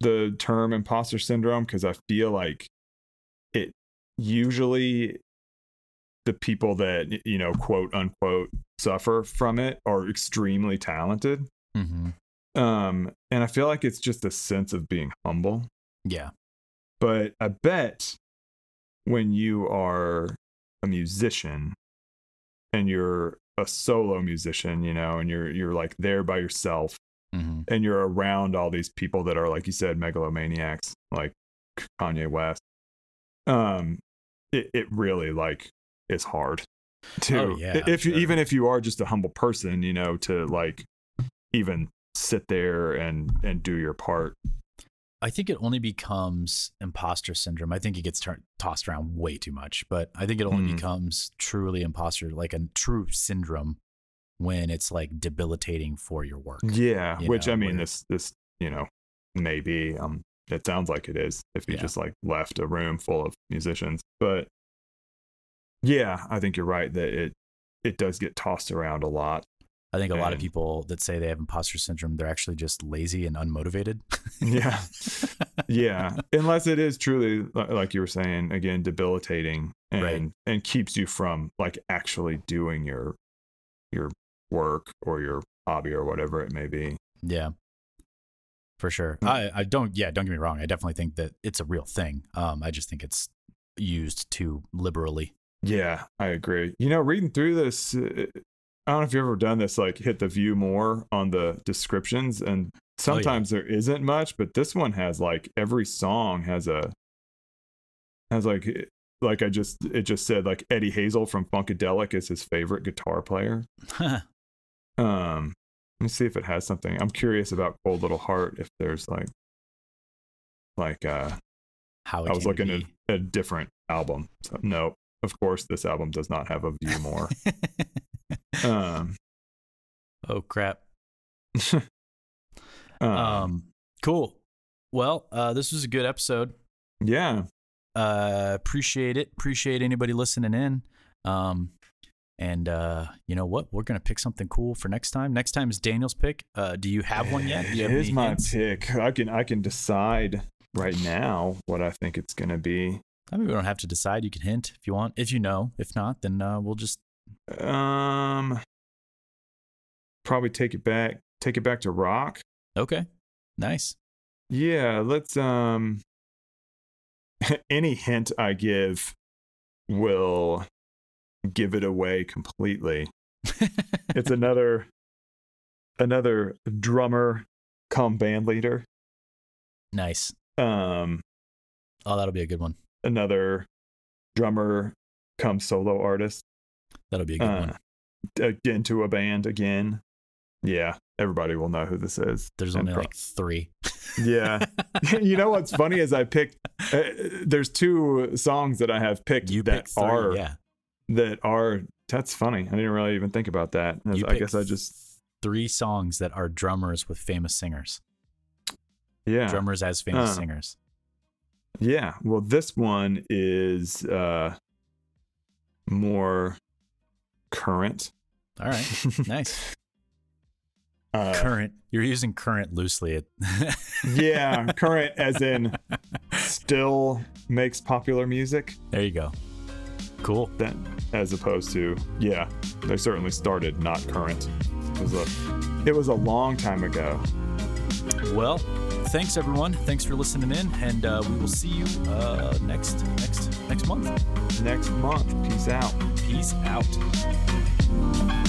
[0.00, 2.66] the term imposter syndrome because i feel like
[3.52, 3.72] it
[4.16, 5.18] usually
[6.24, 8.48] the people that you know quote unquote
[8.78, 11.46] suffer from it are extremely talented
[11.76, 12.10] mm-hmm.
[12.60, 15.64] um and i feel like it's just a sense of being humble
[16.04, 16.30] Yeah.
[17.00, 18.14] but i bet
[19.04, 20.34] when you are
[20.82, 21.74] a musician
[22.72, 26.96] and you're a solo musician you know and you're you're like there by yourself
[27.34, 27.62] Mm-hmm.
[27.68, 31.32] and you're around all these people that are like you said megalomaniacs like
[31.98, 32.60] kanye west
[33.46, 33.98] um
[34.52, 35.70] it, it really like
[36.12, 36.62] is hard
[37.22, 38.20] to Oh, yeah, if you sure.
[38.20, 40.84] even if you are just a humble person you know to like
[41.52, 44.34] even sit there and and do your part
[45.24, 47.72] I think it only becomes imposter syndrome.
[47.72, 48.20] I think it gets
[48.58, 50.74] tossed around way too much, but I think it only Mhm.
[50.74, 53.76] becomes truly imposter, like a true syndrome,
[54.38, 56.62] when it's like debilitating for your work.
[56.64, 58.88] Yeah, you which know, I mean, this this you know
[59.36, 61.82] maybe um it sounds like it is if you Yeah.
[61.82, 64.48] just like left a room full of musicians, but
[65.82, 67.32] yeah, I think you're right that it
[67.84, 69.44] it does get tossed around a lot.
[69.94, 72.82] I think a lot of people that say they have imposter syndrome, they're actually just
[72.82, 74.00] lazy and unmotivated.
[74.40, 74.80] Yeah,
[75.68, 79.72] yeah, unless it is truly like you were saying again debilitating.
[79.90, 80.30] and Right.
[80.46, 83.16] and keeps you from like actually doing your
[83.92, 84.10] your
[84.50, 86.96] work or your hobby or whatever it may be.
[87.22, 87.50] Yeah.
[88.78, 89.18] For sure.
[89.22, 89.28] Mm.
[89.28, 90.58] I, I don't yeah, don't get me wrong.
[90.58, 92.24] I definitely think that it's a real thing.
[92.34, 93.28] Um, I just think it's
[93.76, 95.34] used too liberally.
[95.62, 96.74] Yeah, I agree.
[96.78, 98.26] You know, reading through this, uh,
[98.86, 101.60] I don't know if you've ever done this, like hit the view more on the
[101.64, 106.92] descriptions, and sometimes there isn't much, but this one has like every song has a
[108.30, 108.88] has like
[109.20, 113.22] like I just it just said like Eddie Hazel from Funkadelic is his favorite guitar
[113.22, 113.64] player.
[114.98, 115.54] Um,
[116.00, 117.00] let me see if it has something.
[117.00, 119.26] I'm curious about Cold Little Heart if there's like
[120.76, 121.30] like uh
[122.06, 124.28] How it I was looking at a different album.
[124.42, 127.28] So no, of course this album does not have a view more.
[128.64, 129.16] um,
[130.28, 130.80] oh crap.
[133.00, 133.62] um, Um,
[134.02, 134.36] cool.
[134.92, 136.54] Well, uh, this was a good episode.
[137.02, 137.44] yeah,
[137.94, 139.30] Uh, appreciate it.
[139.38, 140.82] Appreciate anybody listening in.
[141.24, 141.70] Um,
[142.38, 143.72] and uh, you know what?
[143.72, 145.32] We're gonna pick something cool for next time.
[145.32, 146.42] Next time is Daniel's pick.
[146.54, 147.66] Uh, do you have one yet?
[147.66, 148.50] Do Here's my hints?
[148.52, 148.94] pick.
[148.94, 150.42] I can I can decide
[150.74, 153.00] right now what I think it's gonna be.
[153.32, 154.24] I mean, we don't have to decide.
[154.24, 155.14] You can hint if you want.
[155.16, 155.72] If you know.
[155.78, 156.98] If not, then uh, we'll just
[157.58, 158.60] Um,
[160.24, 161.20] probably take it back.
[161.40, 162.40] Take it back to rock.
[162.76, 163.06] okay.
[163.58, 163.94] Nice.
[164.48, 166.00] Yeah, let's um
[167.70, 169.14] any hint I give
[169.88, 170.66] will
[171.52, 173.08] give it away completely.
[174.14, 174.86] It's another
[175.98, 177.44] another drummer
[177.90, 178.84] come band leader.
[179.92, 180.32] nice.
[180.58, 181.20] Um
[182.04, 182.74] Oh, that'll be a good one.
[183.04, 183.66] Another
[184.36, 184.94] drummer
[185.38, 186.42] come solo artist.
[187.10, 187.72] That'll be a good Uh,
[188.38, 188.58] one.
[188.64, 190.02] get into a band again.
[190.62, 192.50] Yeah, everybody will know who this is.
[192.58, 193.70] There's only pro- like three.
[194.22, 194.64] Yeah.
[195.20, 196.56] you know what's funny is I picked
[196.92, 197.02] uh,
[197.44, 200.04] there's two songs that I have picked you that picked three.
[200.04, 200.54] are yeah.
[201.08, 202.60] that are that's funny.
[202.60, 203.98] I didn't really even think about that.
[204.06, 204.94] I, You I guess I just
[205.42, 208.00] three songs that are drummers with famous singers.
[209.26, 209.48] yeah.
[209.48, 210.34] Drummers as famous Uh.
[210.34, 210.76] singers.
[211.80, 212.14] Yeah.
[212.22, 214.54] Well, this one is uh
[215.88, 216.56] more
[217.50, 218.12] current.
[218.60, 219.06] All right.
[219.26, 219.74] Nice.
[221.14, 221.74] Uh, current.
[221.90, 223.22] You're using current loosely.
[224.14, 225.76] Yeah, current as in
[226.38, 227.20] still
[227.50, 228.76] makes popular music.
[228.90, 229.30] there you go.
[230.22, 230.46] Cool.
[230.56, 230.74] That
[231.12, 232.48] as opposed to yeah,
[232.84, 234.48] they certainly started not current.
[234.94, 235.26] It was a
[235.86, 237.20] it was a long time ago.
[238.32, 238.58] Well,
[239.12, 239.74] thanks everyone.
[239.74, 244.06] Thanks for listening in, and uh, we will see you uh, next next next month.
[244.62, 245.28] Next month.
[245.48, 245.94] Peace out.
[246.26, 248.41] Peace out.